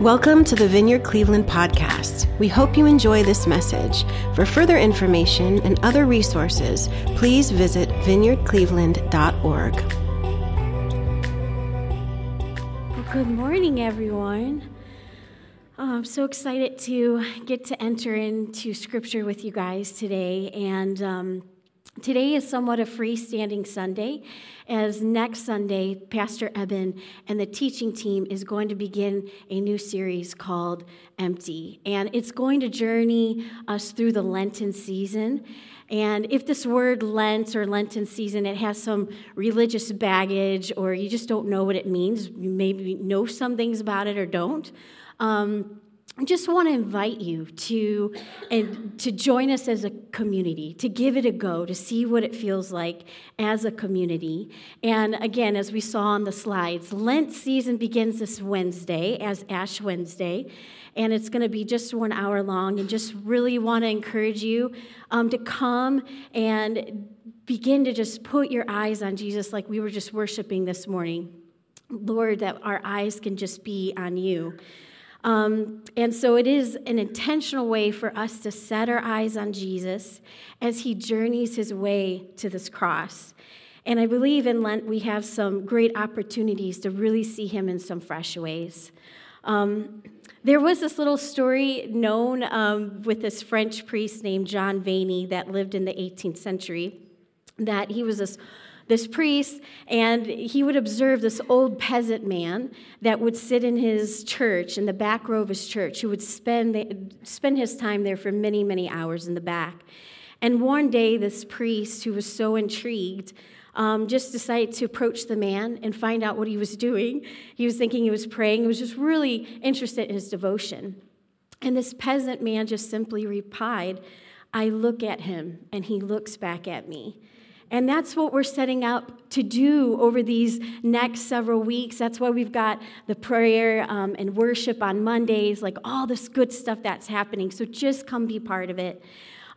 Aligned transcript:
Welcome 0.00 0.42
to 0.44 0.56
the 0.56 0.66
Vineyard 0.66 1.04
Cleveland 1.04 1.46
podcast. 1.46 2.26
We 2.38 2.48
hope 2.48 2.76
you 2.76 2.84
enjoy 2.84 3.22
this 3.22 3.46
message. 3.46 4.04
For 4.34 4.44
further 4.44 4.76
information 4.76 5.60
and 5.62 5.78
other 5.84 6.04
resources, 6.04 6.88
please 7.16 7.50
visit 7.50 7.88
vineyardcleveland.org. 8.04 9.74
Well, 12.90 13.12
good 13.12 13.28
morning, 13.28 13.80
everyone. 13.80 14.68
Oh, 15.78 15.96
I'm 15.96 16.04
so 16.04 16.24
excited 16.24 16.78
to 16.80 17.24
get 17.46 17.64
to 17.66 17.82
enter 17.82 18.14
into 18.14 18.74
scripture 18.74 19.24
with 19.24 19.44
you 19.44 19.52
guys 19.52 19.92
today. 19.92 20.50
And 20.50 21.00
um, 21.02 21.42
Today 22.02 22.34
is 22.34 22.46
somewhat 22.46 22.80
a 22.80 22.84
freestanding 22.84 23.64
Sunday, 23.64 24.22
as 24.68 25.00
next 25.00 25.46
Sunday, 25.46 25.94
Pastor 25.94 26.50
Eben 26.52 27.00
and 27.28 27.38
the 27.38 27.46
teaching 27.46 27.92
team 27.92 28.26
is 28.28 28.42
going 28.42 28.68
to 28.68 28.74
begin 28.74 29.30
a 29.48 29.60
new 29.60 29.78
series 29.78 30.34
called 30.34 30.84
Empty. 31.20 31.80
And 31.86 32.10
it's 32.12 32.32
going 32.32 32.58
to 32.60 32.68
journey 32.68 33.46
us 33.68 33.92
through 33.92 34.10
the 34.10 34.22
Lenten 34.22 34.72
season. 34.72 35.44
And 35.88 36.26
if 36.30 36.44
this 36.44 36.66
word 36.66 37.04
Lent 37.04 37.54
or 37.54 37.64
Lenten 37.64 38.06
season, 38.06 38.44
it 38.44 38.56
has 38.56 38.82
some 38.82 39.08
religious 39.36 39.92
baggage 39.92 40.72
or 40.76 40.94
you 40.94 41.08
just 41.08 41.28
don't 41.28 41.48
know 41.48 41.62
what 41.62 41.76
it 41.76 41.86
means, 41.86 42.28
you 42.28 42.50
maybe 42.50 42.94
know 42.94 43.24
some 43.24 43.56
things 43.56 43.80
about 43.80 44.08
it 44.08 44.18
or 44.18 44.26
don't. 44.26 44.72
Um, 45.20 45.80
I 46.16 46.24
just 46.24 46.48
want 46.48 46.68
to 46.68 46.72
invite 46.72 47.20
you 47.20 47.46
to 47.46 48.14
and 48.48 48.96
to 49.00 49.10
join 49.10 49.50
us 49.50 49.66
as 49.66 49.82
a 49.82 49.90
community, 49.90 50.72
to 50.74 50.88
give 50.88 51.16
it 51.16 51.26
a 51.26 51.32
go, 51.32 51.66
to 51.66 51.74
see 51.74 52.06
what 52.06 52.22
it 52.22 52.36
feels 52.36 52.70
like 52.70 53.02
as 53.36 53.64
a 53.64 53.72
community. 53.72 54.48
And 54.80 55.16
again, 55.16 55.56
as 55.56 55.72
we 55.72 55.80
saw 55.80 56.02
on 56.02 56.22
the 56.22 56.30
slides, 56.30 56.92
Lent 56.92 57.32
season 57.32 57.78
begins 57.78 58.20
this 58.20 58.40
Wednesday 58.40 59.16
as 59.18 59.44
Ash 59.48 59.80
Wednesday, 59.80 60.46
and 60.94 61.12
it's 61.12 61.28
going 61.28 61.42
to 61.42 61.48
be 61.48 61.64
just 61.64 61.92
one 61.92 62.12
hour 62.12 62.44
long. 62.44 62.78
And 62.78 62.88
just 62.88 63.12
really 63.24 63.58
want 63.58 63.82
to 63.82 63.88
encourage 63.88 64.44
you 64.44 64.72
um, 65.10 65.28
to 65.30 65.38
come 65.38 66.04
and 66.32 67.08
begin 67.44 67.84
to 67.86 67.92
just 67.92 68.22
put 68.22 68.52
your 68.52 68.64
eyes 68.68 69.02
on 69.02 69.16
Jesus, 69.16 69.52
like 69.52 69.68
we 69.68 69.80
were 69.80 69.90
just 69.90 70.12
worshiping 70.12 70.64
this 70.64 70.86
morning. 70.86 71.34
Lord, 71.90 72.38
that 72.38 72.62
our 72.62 72.80
eyes 72.84 73.18
can 73.18 73.36
just 73.36 73.64
be 73.64 73.92
on 73.96 74.16
you. 74.16 74.56
Um, 75.24 75.82
and 75.96 76.14
so 76.14 76.36
it 76.36 76.46
is 76.46 76.76
an 76.86 76.98
intentional 76.98 77.66
way 77.66 77.90
for 77.90 78.16
us 78.16 78.40
to 78.40 78.52
set 78.52 78.90
our 78.90 79.02
eyes 79.02 79.38
on 79.38 79.54
Jesus 79.54 80.20
as 80.60 80.80
he 80.80 80.94
journeys 80.94 81.56
his 81.56 81.72
way 81.72 82.26
to 82.36 82.50
this 82.50 82.68
cross. 82.68 83.32
And 83.86 83.98
I 83.98 84.06
believe 84.06 84.46
in 84.46 84.62
Lent 84.62 84.86
we 84.86 85.00
have 85.00 85.24
some 85.24 85.64
great 85.64 85.96
opportunities 85.96 86.78
to 86.80 86.90
really 86.90 87.24
see 87.24 87.46
him 87.46 87.70
in 87.70 87.78
some 87.78 88.00
fresh 88.00 88.36
ways. 88.36 88.92
Um, 89.44 90.02
there 90.42 90.60
was 90.60 90.80
this 90.80 90.98
little 90.98 91.16
story 91.16 91.86
known 91.90 92.42
um, 92.44 93.02
with 93.02 93.22
this 93.22 93.42
French 93.42 93.86
priest 93.86 94.22
named 94.22 94.46
John 94.46 94.82
Vianney 94.82 95.28
that 95.30 95.50
lived 95.50 95.74
in 95.74 95.86
the 95.86 95.94
18th 95.94 96.36
century. 96.36 97.00
That 97.58 97.92
he 97.92 98.02
was 98.02 98.18
this 98.18 98.36
this 98.86 99.06
priest, 99.06 99.60
and 99.88 100.26
he 100.26 100.62
would 100.62 100.76
observe 100.76 101.20
this 101.20 101.40
old 101.48 101.78
peasant 101.78 102.26
man 102.26 102.70
that 103.00 103.20
would 103.20 103.36
sit 103.36 103.64
in 103.64 103.76
his 103.76 104.24
church, 104.24 104.76
in 104.76 104.86
the 104.86 104.92
back 104.92 105.28
row 105.28 105.40
of 105.40 105.48
his 105.48 105.66
church, 105.66 106.00
who 106.00 106.08
would 106.08 106.22
spend, 106.22 107.14
spend 107.22 107.58
his 107.58 107.76
time 107.76 108.04
there 108.04 108.16
for 108.16 108.30
many, 108.30 108.62
many 108.62 108.88
hours 108.88 109.26
in 109.26 109.34
the 109.34 109.40
back. 109.40 109.82
And 110.42 110.60
one 110.60 110.90
day, 110.90 111.16
this 111.16 111.44
priest, 111.44 112.04
who 112.04 112.12
was 112.12 112.30
so 112.30 112.56
intrigued, 112.56 113.32
um, 113.74 114.06
just 114.06 114.32
decided 114.32 114.74
to 114.74 114.84
approach 114.84 115.26
the 115.26 115.36
man 115.36 115.78
and 115.82 115.96
find 115.96 116.22
out 116.22 116.36
what 116.36 116.46
he 116.46 116.56
was 116.56 116.76
doing. 116.76 117.24
He 117.54 117.64
was 117.64 117.76
thinking 117.76 118.04
he 118.04 118.10
was 118.10 118.26
praying, 118.26 118.62
he 118.62 118.66
was 118.66 118.78
just 118.78 118.96
really 118.96 119.36
interested 119.62 120.08
in 120.08 120.14
his 120.14 120.28
devotion. 120.28 121.00
And 121.62 121.76
this 121.76 121.94
peasant 121.94 122.42
man 122.42 122.66
just 122.66 122.90
simply 122.90 123.26
replied, 123.26 124.00
I 124.52 124.68
look 124.68 125.02
at 125.02 125.22
him, 125.22 125.66
and 125.72 125.86
he 125.86 125.98
looks 125.98 126.36
back 126.36 126.68
at 126.68 126.88
me. 126.88 127.18
And 127.74 127.88
that's 127.88 128.14
what 128.14 128.32
we're 128.32 128.44
setting 128.44 128.84
up 128.84 129.28
to 129.30 129.42
do 129.42 130.00
over 130.00 130.22
these 130.22 130.60
next 130.84 131.22
several 131.22 131.60
weeks. 131.60 131.98
That's 131.98 132.20
why 132.20 132.30
we've 132.30 132.52
got 132.52 132.80
the 133.08 133.16
prayer 133.16 133.84
um, 133.88 134.14
and 134.16 134.36
worship 134.36 134.80
on 134.80 135.02
Mondays, 135.02 135.60
like 135.60 135.76
all 135.82 136.06
this 136.06 136.28
good 136.28 136.52
stuff 136.52 136.84
that's 136.84 137.08
happening. 137.08 137.50
So 137.50 137.64
just 137.64 138.06
come 138.06 138.28
be 138.28 138.38
part 138.38 138.70
of 138.70 138.78
it. 138.78 139.02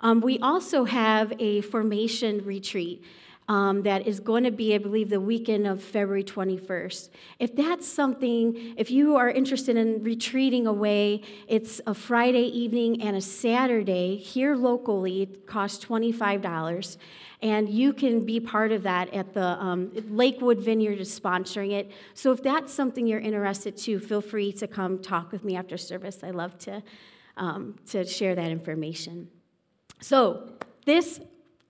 Um, 0.02 0.22
we 0.22 0.40
also 0.40 0.86
have 0.86 1.32
a 1.38 1.62
formation 1.62 2.44
retreat. 2.44 3.06
Um, 3.50 3.84
that 3.84 4.06
is 4.06 4.20
going 4.20 4.44
to 4.44 4.52
be, 4.52 4.76
I 4.76 4.78
believe, 4.78 5.10
the 5.10 5.22
weekend 5.22 5.68
of 5.68 5.82
February 5.82 6.26
21st. 6.26 7.08
If 7.40 7.56
that's 7.56 7.88
something, 7.88 8.74
if 8.76 8.92
you 8.92 9.16
are 9.16 9.30
interested 9.30 9.78
in 9.78 10.04
retreating 10.04 10.68
away, 10.68 11.22
it's 11.48 11.80
a 11.88 11.94
Friday 11.94 12.44
evening 12.44 13.02
and 13.02 13.16
a 13.16 13.22
Saturday 13.22 14.18
here 14.18 14.54
locally. 14.54 15.22
It 15.22 15.48
costs 15.48 15.86
$25 15.86 16.98
and 17.42 17.70
you 17.70 17.94
can 17.94 18.26
be 18.26 18.40
part 18.40 18.72
of 18.72 18.84
that 18.84 19.14
at 19.14 19.34
the 19.34 19.46
um, 19.46 19.92
Lakewood 20.10 20.60
Vineyard 20.60 21.00
is 21.00 21.18
sponsoring 21.18 21.72
it. 21.72 21.92
So 22.16 22.32
if 22.32 22.42
that's 22.42 22.74
something 22.74 23.06
you're 23.06 23.20
interested 23.20 23.78
to, 23.78 24.00
feel 24.00 24.22
free 24.22 24.52
to 24.54 24.68
come 24.68 25.00
talk 25.00 25.32
with 25.32 25.44
me 25.44 25.56
after 25.56 25.78
service. 25.78 26.20
I 26.24 26.32
love 26.32 26.58
to 26.60 26.84
um, 27.38 27.76
to 27.88 28.04
share 28.04 28.34
that 28.36 28.50
information. 28.50 29.30
So 30.02 30.50
this 30.86 31.20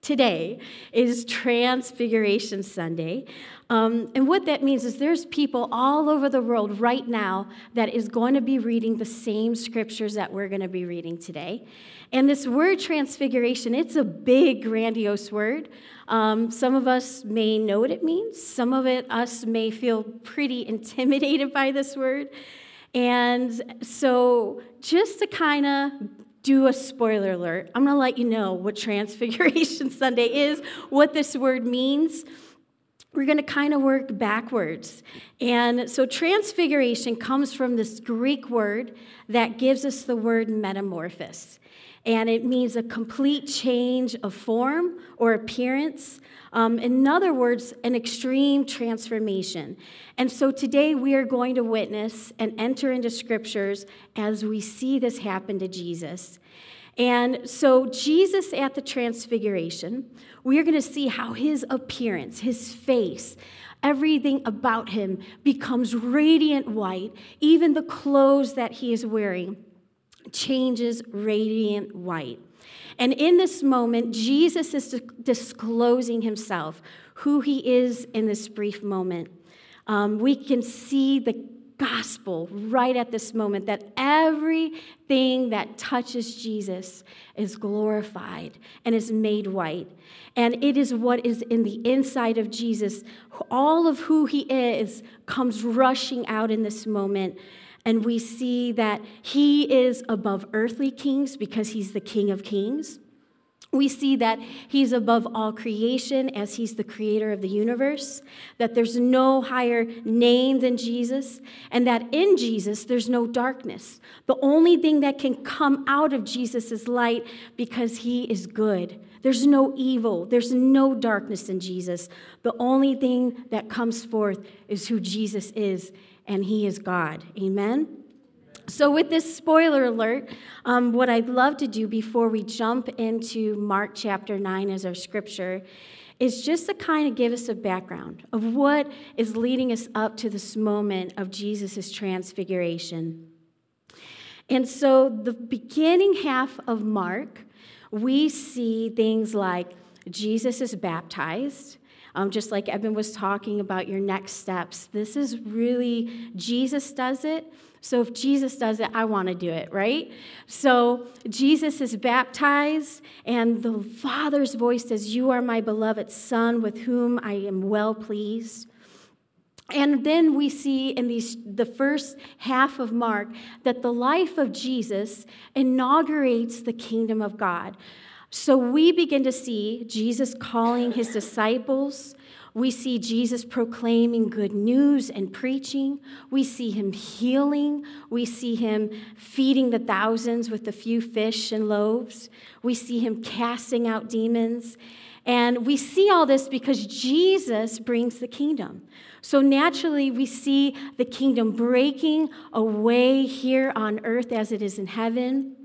today 0.08 0.58
is 0.90 1.26
Transfiguration 1.26 2.62
Sunday. 2.62 3.26
Um, 3.68 4.10
and 4.14 4.26
what 4.26 4.46
that 4.46 4.62
means 4.62 4.86
is 4.86 4.96
there's 4.96 5.26
people 5.26 5.68
all 5.70 6.08
over 6.08 6.30
the 6.30 6.40
world 6.40 6.80
right 6.80 7.06
now 7.06 7.46
that 7.74 7.90
is 7.90 8.08
going 8.08 8.32
to 8.32 8.40
be 8.40 8.58
reading 8.58 8.96
the 8.96 9.04
same 9.04 9.54
scriptures 9.54 10.14
that 10.14 10.32
we're 10.32 10.48
going 10.48 10.62
to 10.62 10.68
be 10.68 10.86
reading 10.86 11.18
today. 11.18 11.66
And 12.10 12.26
this 12.26 12.46
word 12.46 12.78
transfiguration, 12.78 13.74
it's 13.74 13.96
a 13.96 14.04
big, 14.04 14.62
grandiose 14.62 15.30
word. 15.30 15.68
Um, 16.08 16.50
some 16.50 16.74
of 16.74 16.88
us 16.88 17.22
may 17.24 17.58
know 17.58 17.80
what 17.80 17.90
it 17.90 18.02
means. 18.02 18.42
Some 18.42 18.72
of 18.72 18.86
it, 18.86 19.04
us 19.10 19.44
may 19.44 19.70
feel 19.70 20.04
pretty 20.04 20.66
intimidated 20.74 21.52
by 21.52 21.70
this 21.70 21.98
word. 21.98 22.30
And 22.94 23.76
so, 23.82 24.62
just 24.80 25.18
to 25.18 25.26
kind 25.26 25.66
of 25.66 25.92
do 26.42 26.66
a 26.66 26.72
spoiler 26.72 27.32
alert, 27.32 27.70
I'm 27.74 27.84
going 27.84 27.94
to 27.94 27.98
let 27.98 28.18
you 28.18 28.24
know 28.24 28.52
what 28.52 28.76
Transfiguration 28.88 29.90
Sunday 29.90 30.26
is, 30.26 30.62
what 30.90 31.12
this 31.12 31.36
word 31.36 31.66
means 31.66 32.24
we're 33.14 33.24
going 33.24 33.38
to 33.38 33.42
kind 33.42 33.72
of 33.72 33.80
work 33.80 34.16
backwards. 34.16 35.02
And 35.40 35.90
so, 35.90 36.04
transfiguration 36.04 37.16
comes 37.16 37.54
from 37.54 37.74
this 37.74 38.00
Greek 38.00 38.50
word 38.50 38.94
that 39.28 39.56
gives 39.58 39.84
us 39.86 40.02
the 40.02 40.14
word 40.14 40.48
metamorphosis 40.50 41.58
and 42.08 42.30
it 42.30 42.44
means 42.44 42.74
a 42.74 42.82
complete 42.82 43.46
change 43.46 44.16
of 44.22 44.34
form 44.34 44.98
or 45.18 45.34
appearance. 45.34 46.20
Um, 46.52 46.78
in 46.78 47.06
other 47.06 47.32
words, 47.32 47.74
an 47.84 47.94
extreme 47.94 48.64
transformation. 48.64 49.76
And 50.16 50.30
so 50.30 50.50
today 50.50 50.94
we 50.94 51.14
are 51.14 51.24
going 51.24 51.54
to 51.56 51.62
witness 51.62 52.32
and 52.38 52.58
enter 52.58 52.92
into 52.92 53.10
scriptures 53.10 53.84
as 54.16 54.44
we 54.44 54.60
see 54.60 54.98
this 54.98 55.18
happen 55.18 55.58
to 55.58 55.68
Jesus. 55.68 56.38
And 56.96 57.48
so, 57.48 57.86
Jesus 57.86 58.52
at 58.52 58.74
the 58.74 58.82
Transfiguration, 58.82 60.10
we 60.42 60.58
are 60.58 60.64
going 60.64 60.74
to 60.74 60.82
see 60.82 61.06
how 61.06 61.32
his 61.32 61.64
appearance, 61.70 62.40
his 62.40 62.74
face, 62.74 63.36
everything 63.84 64.42
about 64.44 64.88
him 64.88 65.20
becomes 65.44 65.94
radiant 65.94 66.66
white, 66.66 67.12
even 67.38 67.74
the 67.74 67.82
clothes 67.82 68.54
that 68.54 68.72
he 68.72 68.92
is 68.92 69.06
wearing 69.06 69.64
changes 70.32 71.02
radiant 71.12 71.94
white. 71.94 72.40
And 72.98 73.12
in 73.12 73.36
this 73.36 73.62
moment, 73.62 74.12
Jesus 74.12 74.74
is 74.74 75.00
disclosing 75.22 76.22
himself, 76.22 76.82
who 77.14 77.40
he 77.40 77.66
is 77.66 78.04
in 78.12 78.26
this 78.26 78.48
brief 78.48 78.82
moment. 78.82 79.28
Um, 79.86 80.18
we 80.18 80.34
can 80.36 80.62
see 80.62 81.18
the 81.18 81.44
gospel 81.78 82.48
right 82.50 82.96
at 82.96 83.12
this 83.12 83.32
moment 83.32 83.66
that 83.66 83.84
everything 83.96 85.50
that 85.50 85.78
touches 85.78 86.34
Jesus 86.42 87.04
is 87.36 87.56
glorified 87.56 88.58
and 88.84 88.94
is 88.94 89.12
made 89.12 89.46
white. 89.46 89.88
And 90.34 90.62
it 90.62 90.76
is 90.76 90.92
what 90.92 91.24
is 91.24 91.42
in 91.42 91.62
the 91.62 91.80
inside 91.88 92.36
of 92.36 92.50
Jesus. 92.50 93.04
All 93.48 93.86
of 93.86 94.00
who 94.00 94.26
he 94.26 94.40
is 94.40 95.04
comes 95.26 95.62
rushing 95.62 96.26
out 96.26 96.50
in 96.50 96.64
this 96.64 96.84
moment 96.86 97.38
and 97.84 98.04
we 98.04 98.18
see 98.18 98.72
that 98.72 99.00
he 99.22 99.62
is 99.72 100.02
above 100.08 100.46
earthly 100.52 100.90
kings 100.90 101.36
because 101.36 101.70
he's 101.70 101.92
the 101.92 102.00
King 102.00 102.30
of 102.30 102.42
Kings. 102.42 102.98
we 103.70 103.86
see 103.86 104.16
that 104.16 104.38
he's 104.66 104.92
above 104.92 105.28
all 105.34 105.52
creation 105.52 106.30
as 106.34 106.54
he's 106.54 106.76
the 106.76 106.84
creator 106.84 107.32
of 107.32 107.42
the 107.42 107.48
universe, 107.48 108.22
that 108.56 108.74
there's 108.74 108.98
no 108.98 109.42
higher 109.42 109.84
name 110.04 110.60
than 110.60 110.76
Jesus, 110.76 111.40
and 111.70 111.86
that 111.86 112.02
in 112.12 112.36
Jesus 112.38 112.84
there's 112.84 113.10
no 113.10 113.26
darkness. 113.26 114.00
The 114.26 114.38
only 114.40 114.78
thing 114.78 115.00
that 115.00 115.18
can 115.18 115.36
come 115.44 115.84
out 115.86 116.14
of 116.14 116.24
Jesus 116.24 116.72
is 116.72 116.88
light 116.88 117.26
because 117.56 117.98
he 117.98 118.24
is 118.24 118.46
good. 118.46 118.98
There's 119.20 119.46
no 119.46 119.74
evil, 119.76 120.24
there's 120.24 120.52
no 120.52 120.94
darkness 120.94 121.50
in 121.50 121.60
Jesus. 121.60 122.08
The 122.42 122.54
only 122.58 122.94
thing 122.94 123.44
that 123.50 123.68
comes 123.68 124.04
forth 124.04 124.46
is 124.68 124.88
who 124.88 124.98
Jesus 124.98 125.50
is, 125.50 125.92
and 126.28 126.44
he 126.44 126.66
is 126.66 126.78
God. 126.78 127.24
Amen? 127.36 127.88
So, 128.68 128.90
with 128.90 129.08
this 129.08 129.34
spoiler 129.34 129.84
alert, 129.84 130.28
um, 130.66 130.92
what 130.92 131.08
I'd 131.08 131.30
love 131.30 131.56
to 131.56 131.66
do 131.66 131.88
before 131.88 132.28
we 132.28 132.42
jump 132.42 132.90
into 132.90 133.56
Mark 133.56 133.92
chapter 133.94 134.38
9 134.38 134.68
as 134.68 134.84
our 134.84 134.94
scripture 134.94 135.62
is 136.20 136.44
just 136.44 136.66
to 136.66 136.74
kind 136.74 137.08
of 137.08 137.14
give 137.14 137.32
us 137.32 137.48
a 137.48 137.54
background 137.54 138.26
of 138.32 138.44
what 138.44 138.90
is 139.16 139.36
leading 139.36 139.72
us 139.72 139.88
up 139.94 140.16
to 140.18 140.28
this 140.28 140.54
moment 140.54 141.14
of 141.16 141.30
Jesus' 141.30 141.90
transfiguration. 141.90 143.28
And 144.50 144.68
so, 144.68 145.08
the 145.08 145.32
beginning 145.32 146.14
half 146.22 146.60
of 146.66 146.82
Mark, 146.82 147.46
we 147.90 148.28
see 148.28 148.90
things 148.90 149.34
like 149.34 149.70
Jesus 150.10 150.60
is 150.60 150.74
baptized. 150.74 151.78
Um, 152.14 152.30
just 152.30 152.50
like 152.50 152.68
Evan 152.68 152.94
was 152.94 153.12
talking 153.12 153.60
about 153.60 153.88
your 153.88 154.00
next 154.00 154.32
steps. 154.32 154.86
This 154.86 155.16
is 155.16 155.38
really, 155.38 156.30
Jesus 156.34 156.92
does 156.92 157.24
it. 157.24 157.52
So 157.80 158.00
if 158.00 158.12
Jesus 158.12 158.56
does 158.56 158.80
it, 158.80 158.90
I 158.92 159.04
want 159.04 159.28
to 159.28 159.34
do 159.34 159.50
it, 159.50 159.72
right? 159.72 160.10
So 160.46 161.06
Jesus 161.28 161.80
is 161.80 161.96
baptized, 161.96 163.02
and 163.24 163.62
the 163.62 163.80
Father's 163.82 164.54
voice 164.54 164.88
says, 164.88 165.14
You 165.14 165.30
are 165.30 165.42
my 165.42 165.60
beloved 165.60 166.10
Son, 166.10 166.60
with 166.60 166.78
whom 166.78 167.20
I 167.22 167.34
am 167.34 167.62
well 167.62 167.94
pleased. 167.94 168.68
And 169.70 170.04
then 170.04 170.34
we 170.34 170.48
see 170.48 170.90
in 170.90 171.08
these, 171.08 171.36
the 171.44 171.66
first 171.66 172.16
half 172.38 172.78
of 172.78 172.90
Mark 172.90 173.28
that 173.64 173.82
the 173.82 173.92
life 173.92 174.38
of 174.38 174.52
Jesus 174.52 175.26
inaugurates 175.54 176.62
the 176.62 176.72
kingdom 176.72 177.20
of 177.20 177.36
God. 177.36 177.76
So 178.30 178.56
we 178.56 178.92
begin 178.92 179.24
to 179.24 179.32
see 179.32 179.84
Jesus 179.88 180.34
calling 180.38 180.92
his 180.92 181.08
disciples 181.12 182.14
we 182.58 182.72
see 182.72 182.98
Jesus 182.98 183.44
proclaiming 183.44 184.28
good 184.28 184.52
news 184.52 185.10
and 185.10 185.32
preaching. 185.32 186.00
We 186.28 186.42
see 186.42 186.72
him 186.72 186.92
healing. 186.92 187.84
We 188.10 188.24
see 188.24 188.56
him 188.56 188.90
feeding 189.16 189.70
the 189.70 189.78
thousands 189.78 190.50
with 190.50 190.66
a 190.66 190.72
few 190.72 191.00
fish 191.00 191.52
and 191.52 191.68
loaves. 191.68 192.28
We 192.60 192.74
see 192.74 192.98
him 192.98 193.22
casting 193.22 193.86
out 193.86 194.08
demons. 194.08 194.76
And 195.24 195.66
we 195.66 195.76
see 195.76 196.10
all 196.10 196.26
this 196.26 196.48
because 196.48 196.84
Jesus 196.86 197.78
brings 197.78 198.18
the 198.18 198.26
kingdom. 198.26 198.82
So 199.20 199.40
naturally, 199.40 200.10
we 200.10 200.26
see 200.26 200.74
the 200.96 201.04
kingdom 201.04 201.52
breaking 201.52 202.28
away 202.52 203.24
here 203.26 203.72
on 203.76 204.04
earth 204.04 204.32
as 204.32 204.50
it 204.50 204.62
is 204.62 204.80
in 204.80 204.88
heaven 204.88 205.57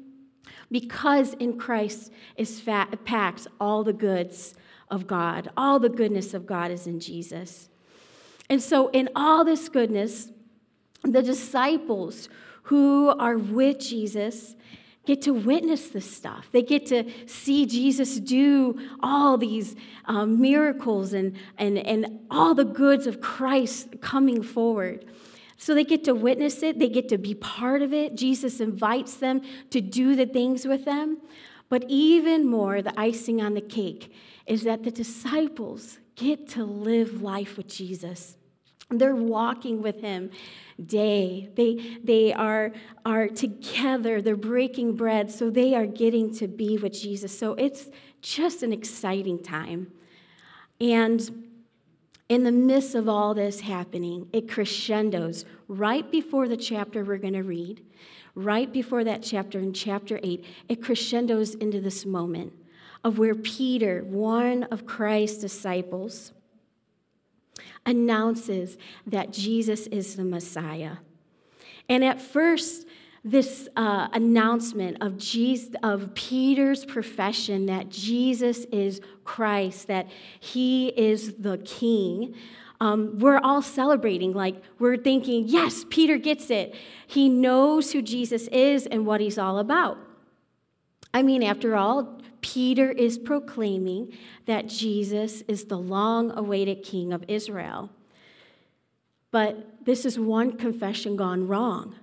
because 0.73 1.35
in 1.35 1.59
Christ 1.59 2.11
is 2.35 2.59
fat, 2.59 3.05
packed 3.05 3.45
all 3.61 3.83
the 3.83 3.93
goods 3.93 4.55
of 4.89 5.05
God. 5.05 5.51
All 5.55 5.79
the 5.79 5.87
goodness 5.87 6.33
of 6.33 6.47
God 6.47 6.71
is 6.71 6.87
in 6.87 6.99
Jesus. 6.99 7.69
And 8.49 8.59
so, 8.59 8.87
in 8.89 9.07
all 9.15 9.45
this 9.45 9.69
goodness, 9.69 10.31
the 11.03 11.21
disciples 11.21 12.27
who 12.63 13.09
are 13.19 13.37
with 13.37 13.79
Jesus 13.79 14.55
get 15.05 15.21
to 15.21 15.31
witness 15.31 15.89
this 15.89 16.09
stuff. 16.09 16.47
They 16.51 16.63
get 16.63 16.87
to 16.87 17.03
see 17.27 17.67
Jesus 17.67 18.19
do 18.19 18.79
all 19.01 19.37
these 19.37 19.75
um, 20.05 20.41
miracles 20.41 21.13
and, 21.13 21.35
and, 21.55 21.77
and 21.77 22.21
all 22.31 22.55
the 22.55 22.65
goods 22.65 23.05
of 23.05 23.21
Christ 23.21 24.01
coming 24.01 24.41
forward. 24.41 25.05
So 25.57 25.73
they 25.73 25.83
get 25.83 26.03
to 26.05 26.15
witness 26.15 26.63
it, 26.63 26.79
they 26.79 26.89
get 26.89 27.09
to 27.09 27.17
be 27.17 27.33
part 27.35 27.81
of 27.81 27.93
it. 27.93 28.15
Jesus 28.15 28.59
invites 28.59 29.15
them 29.15 29.41
to 29.69 29.81
do 29.81 30.15
the 30.15 30.25
things 30.25 30.65
with 30.65 30.85
them. 30.85 31.19
But 31.69 31.85
even 31.87 32.47
more, 32.47 32.81
the 32.81 32.97
icing 32.99 33.41
on 33.41 33.53
the 33.53 33.61
cake 33.61 34.13
is 34.45 34.63
that 34.63 34.83
the 34.83 34.91
disciples 34.91 35.99
get 36.15 36.47
to 36.49 36.63
live 36.63 37.21
life 37.21 37.57
with 37.57 37.67
Jesus. 37.67 38.35
They're 38.89 39.15
walking 39.15 39.81
with 39.81 40.01
him 40.01 40.29
day. 40.83 41.49
They, 41.55 41.97
they 42.03 42.33
are, 42.33 42.71
are 43.05 43.27
together. 43.27 44.21
They're 44.21 44.35
breaking 44.35 44.95
bread. 44.95 45.31
So 45.31 45.49
they 45.49 45.73
are 45.73 45.85
getting 45.85 46.33
to 46.35 46.47
be 46.47 46.77
with 46.77 46.93
Jesus. 46.93 47.37
So 47.37 47.53
it's 47.53 47.89
just 48.21 48.63
an 48.63 48.73
exciting 48.73 49.41
time. 49.41 49.91
And 50.79 51.52
in 52.29 52.43
the 52.43 52.51
midst 52.51 52.95
of 52.95 53.09
all 53.09 53.33
this 53.33 53.61
happening, 53.61 54.27
it 54.31 54.49
crescendos 54.49 55.45
right 55.67 56.09
before 56.09 56.47
the 56.47 56.57
chapter 56.57 57.03
we're 57.03 57.17
going 57.17 57.33
to 57.33 57.43
read, 57.43 57.83
right 58.35 58.71
before 58.71 59.03
that 59.03 59.21
chapter 59.21 59.59
in 59.59 59.73
chapter 59.73 60.19
8, 60.23 60.45
it 60.69 60.81
crescendos 60.81 61.55
into 61.55 61.81
this 61.81 62.05
moment 62.05 62.53
of 63.03 63.19
where 63.19 63.35
Peter, 63.35 64.03
one 64.03 64.63
of 64.63 64.85
Christ's 64.85 65.41
disciples, 65.41 66.31
announces 67.85 68.77
that 69.05 69.33
Jesus 69.33 69.87
is 69.87 70.15
the 70.15 70.23
Messiah. 70.23 70.97
And 71.89 72.03
at 72.03 72.21
first, 72.21 72.87
this 73.23 73.69
uh, 73.77 74.09
announcement 74.11 74.97
of, 75.01 75.17
Jesus, 75.17 75.73
of 75.81 76.13
Peter's 76.13 76.83
profession 76.83 77.67
that 77.67 77.89
Jesus 77.89 78.65
is 78.65 78.99
Christ, 79.23 79.87
that 79.87 80.09
he 80.39 80.89
is 80.89 81.35
the 81.35 81.57
King, 81.59 82.35
um, 82.81 83.17
we're 83.19 83.37
all 83.37 83.61
celebrating. 83.61 84.33
Like, 84.33 84.61
we're 84.77 84.97
thinking, 84.97 85.45
yes, 85.47 85.85
Peter 85.89 86.17
gets 86.17 86.49
it. 86.49 86.75
He 87.07 87.29
knows 87.29 87.93
who 87.93 88.01
Jesus 88.01 88.49
is 88.49 88.85
and 88.87 89.05
what 89.05 89.21
he's 89.21 89.37
all 89.37 89.57
about. 89.57 89.97
I 91.13 91.23
mean, 91.23 91.43
after 91.43 91.77
all, 91.77 92.19
Peter 92.41 92.91
is 92.91 93.17
proclaiming 93.17 94.11
that 94.47 94.67
Jesus 94.67 95.43
is 95.47 95.65
the 95.65 95.77
long 95.77 96.31
awaited 96.37 96.83
king 96.83 97.13
of 97.13 97.23
Israel. 97.29 97.89
But 99.31 99.85
this 99.85 100.05
is 100.05 100.19
one 100.19 100.57
confession 100.57 101.15
gone 101.15 101.47
wrong. 101.47 101.95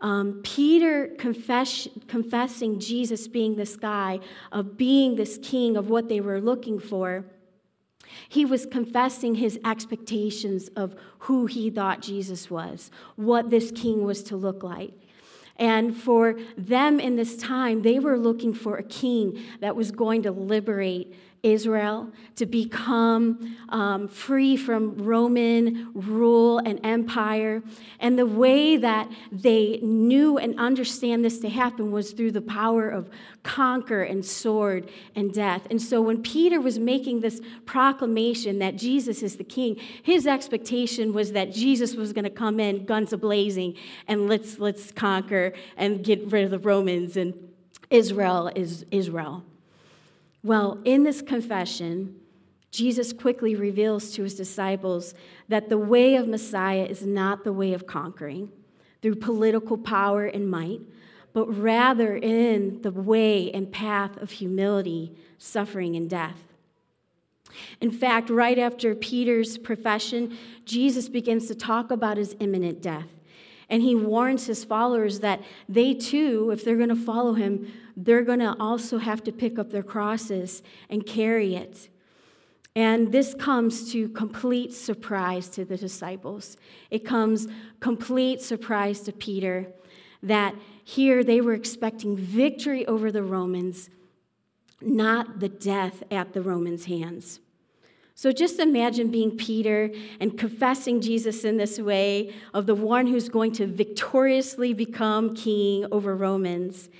Um, 0.00 0.40
Peter 0.42 1.08
confess, 1.18 1.88
confessing 2.08 2.80
Jesus 2.80 3.28
being 3.28 3.56
this 3.56 3.76
guy, 3.76 4.20
of 4.50 4.76
being 4.76 5.16
this 5.16 5.38
king, 5.42 5.76
of 5.76 5.90
what 5.90 6.08
they 6.08 6.20
were 6.20 6.40
looking 6.40 6.78
for, 6.78 7.26
he 8.28 8.44
was 8.44 8.66
confessing 8.66 9.36
his 9.36 9.58
expectations 9.64 10.68
of 10.68 10.96
who 11.20 11.46
he 11.46 11.70
thought 11.70 12.00
Jesus 12.00 12.50
was, 12.50 12.90
what 13.16 13.50
this 13.50 13.70
king 13.70 14.04
was 14.04 14.22
to 14.24 14.36
look 14.36 14.62
like. 14.62 14.92
And 15.56 15.94
for 15.94 16.38
them 16.56 16.98
in 16.98 17.16
this 17.16 17.36
time, 17.36 17.82
they 17.82 17.98
were 17.98 18.18
looking 18.18 18.54
for 18.54 18.76
a 18.76 18.82
king 18.82 19.38
that 19.60 19.76
was 19.76 19.90
going 19.90 20.22
to 20.22 20.32
liberate 20.32 21.14
Israel, 21.42 22.10
to 22.36 22.44
become 22.44 23.56
um, 23.70 24.08
free 24.08 24.56
from 24.56 24.96
Roman 24.96 25.90
rule 25.94 26.58
and 26.58 26.78
empire. 26.84 27.62
And 27.98 28.18
the 28.18 28.26
way 28.26 28.76
that 28.76 29.10
they 29.32 29.78
knew 29.82 30.36
and 30.36 30.58
understand 30.58 31.24
this 31.24 31.38
to 31.40 31.48
happen 31.48 31.92
was 31.92 32.12
through 32.12 32.32
the 32.32 32.42
power 32.42 32.88
of 32.88 33.08
conquer 33.42 34.02
and 34.02 34.24
sword 34.24 34.90
and 35.14 35.32
death. 35.32 35.66
And 35.70 35.80
so 35.80 36.02
when 36.02 36.22
Peter 36.22 36.60
was 36.60 36.78
making 36.78 37.20
this 37.20 37.40
proclamation 37.64 38.58
that 38.58 38.76
Jesus 38.76 39.22
is 39.22 39.36
the 39.36 39.44
king, 39.44 39.76
his 40.02 40.26
expectation 40.26 41.12
was 41.14 41.32
that 41.32 41.52
Jesus 41.52 41.94
was 41.94 42.12
going 42.12 42.24
to 42.24 42.30
come 42.30 42.60
in 42.60 42.84
guns 42.84 43.12
a-blazing 43.12 43.76
and 44.06 44.28
let's 44.28 44.58
let's 44.58 44.92
conquer 44.92 45.52
and 45.76 46.04
get 46.04 46.30
rid 46.30 46.44
of 46.44 46.50
the 46.50 46.58
Romans 46.58 47.16
and 47.16 47.32
Israel 47.90 48.50
is 48.54 48.84
Israel. 48.90 49.44
Well, 50.42 50.78
in 50.84 51.02
this 51.02 51.22
confession, 51.22 52.16
Jesus 52.70 53.12
quickly 53.12 53.54
reveals 53.54 54.12
to 54.12 54.22
his 54.22 54.34
disciples 54.34 55.14
that 55.48 55.68
the 55.68 55.78
way 55.78 56.14
of 56.14 56.28
Messiah 56.28 56.84
is 56.84 57.04
not 57.04 57.44
the 57.44 57.52
way 57.52 57.72
of 57.72 57.86
conquering 57.86 58.50
through 59.02 59.16
political 59.16 59.76
power 59.76 60.24
and 60.24 60.50
might, 60.50 60.80
but 61.32 61.46
rather 61.46 62.16
in 62.16 62.80
the 62.82 62.90
way 62.90 63.50
and 63.52 63.72
path 63.72 64.16
of 64.18 64.30
humility, 64.30 65.16
suffering, 65.38 65.96
and 65.96 66.08
death. 66.08 66.44
In 67.80 67.90
fact, 67.90 68.30
right 68.30 68.58
after 68.58 68.94
Peter's 68.94 69.58
profession, 69.58 70.36
Jesus 70.64 71.08
begins 71.08 71.46
to 71.46 71.54
talk 71.54 71.90
about 71.90 72.16
his 72.16 72.36
imminent 72.38 72.80
death. 72.80 73.08
And 73.68 73.82
he 73.82 73.94
warns 73.94 74.46
his 74.46 74.64
followers 74.64 75.20
that 75.20 75.40
they 75.68 75.94
too, 75.94 76.50
if 76.52 76.64
they're 76.64 76.76
going 76.76 76.88
to 76.88 76.96
follow 76.96 77.34
him, 77.34 77.72
they're 78.04 78.22
going 78.22 78.38
to 78.38 78.56
also 78.58 78.98
have 78.98 79.22
to 79.24 79.32
pick 79.32 79.58
up 79.58 79.70
their 79.70 79.82
crosses 79.82 80.62
and 80.88 81.04
carry 81.04 81.54
it. 81.54 81.88
And 82.74 83.12
this 83.12 83.34
comes 83.34 83.92
to 83.92 84.08
complete 84.10 84.72
surprise 84.72 85.48
to 85.50 85.64
the 85.64 85.76
disciples. 85.76 86.56
It 86.90 87.04
comes 87.04 87.48
complete 87.80 88.40
surprise 88.40 89.00
to 89.00 89.12
Peter 89.12 89.66
that 90.22 90.54
here 90.84 91.24
they 91.24 91.40
were 91.40 91.52
expecting 91.52 92.16
victory 92.16 92.86
over 92.86 93.10
the 93.10 93.22
Romans, 93.22 93.90
not 94.80 95.40
the 95.40 95.48
death 95.48 96.02
at 96.10 96.32
the 96.32 96.42
Romans' 96.42 96.86
hands. 96.86 97.40
So 98.14 98.32
just 98.32 98.58
imagine 98.58 99.10
being 99.10 99.36
Peter 99.36 99.90
and 100.20 100.38
confessing 100.38 101.00
Jesus 101.00 101.42
in 101.44 101.56
this 101.56 101.78
way 101.78 102.34
of 102.52 102.66
the 102.66 102.74
one 102.74 103.06
who's 103.06 103.28
going 103.28 103.52
to 103.52 103.66
victoriously 103.66 104.74
become 104.74 105.34
king 105.34 105.86
over 105.90 106.14
Romans. 106.14 106.90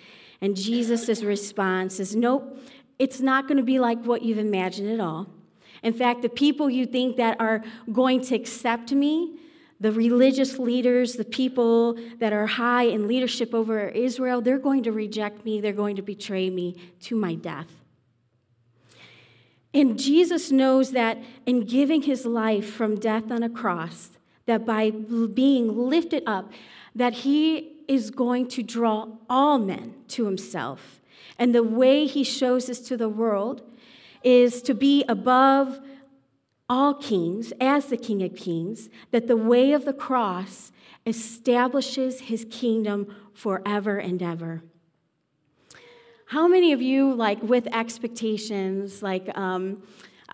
And 0.41 0.57
Jesus' 0.57 1.23
response 1.23 2.01
is, 2.01 2.17
Nope, 2.17 2.59
it's 2.99 3.21
not 3.21 3.47
going 3.47 3.59
to 3.59 3.63
be 3.63 3.79
like 3.79 4.03
what 4.05 4.23
you've 4.23 4.39
imagined 4.39 4.91
at 4.91 5.01
all. 5.01 5.27
In 5.83 5.95
fact, 5.95 6.23
the 6.23 6.29
people 6.29 6.69
you 6.69 6.87
think 6.87 7.17
that 7.17 7.41
are 7.41 7.63
going 7.91 8.21
to 8.23 8.35
accept 8.35 8.93
me, 8.93 9.39
the 9.81 9.93
religious 9.93 10.59
leaders, 10.59 11.15
the 11.15 11.25
people 11.25 11.99
that 12.19 12.33
are 12.35 12.47
high 12.47 12.83
in 12.83 13.09
leadership 13.09 13.55
over 13.55 13.89
Israel, 13.89 14.43
they're 14.43 14.59
going 14.59 14.83
to 14.83 14.93
reject 14.93 15.45
me, 15.45 15.61
they're 15.61 15.73
going 15.73 15.97
to 15.97 16.03
betray 16.03 16.51
me 16.51 16.77
to 17.01 17.17
my 17.17 17.35
death. 17.35 17.81
And 19.73 19.99
Jesus 19.99 20.51
knows 20.51 20.91
that 20.93 21.19
in 21.47 21.65
giving 21.65 22.03
his 22.03 22.27
life 22.27 22.71
from 22.71 22.99
death 22.99 23.31
on 23.31 23.43
a 23.43 23.49
cross, 23.49 24.19
that 24.47 24.67
by 24.67 24.91
being 24.91 25.89
lifted 25.89 26.25
up, 26.27 26.51
that 26.95 27.15
he 27.15 27.80
is 27.91 28.13
going 28.13 28.47
to 28.47 28.63
draw 28.63 29.09
all 29.29 29.59
men 29.59 29.93
to 30.07 30.25
himself. 30.25 31.01
And 31.37 31.53
the 31.53 31.65
way 31.65 32.07
he 32.07 32.23
shows 32.23 32.67
this 32.67 32.81
to 32.83 32.97
the 32.97 33.09
world 33.09 33.63
is 34.23 34.63
to 34.63 34.75
be 34.75 35.05
above 35.09 35.81
all 36.69 36.95
kings, 36.95 37.53
as 37.61 37.87
the 37.87 37.97
King 37.97 38.23
of 38.23 38.37
Kings, 38.37 38.91
that 39.11 39.27
the 39.27 39.37
way 39.37 39.73
of 39.73 39.85
the 39.85 39.93
cross 39.93 40.71
establishes 41.05 42.21
his 42.21 42.47
kingdom 42.49 43.13
forever 43.35 43.99
and 43.99 44.23
ever. 44.23 44.63
How 46.27 46.47
many 46.47 46.73
of 46.73 46.81
you, 46.81 47.13
like 47.13 47.43
with 47.43 47.67
expectations, 47.75 49.03
like, 49.03 49.37
um, 49.37 49.83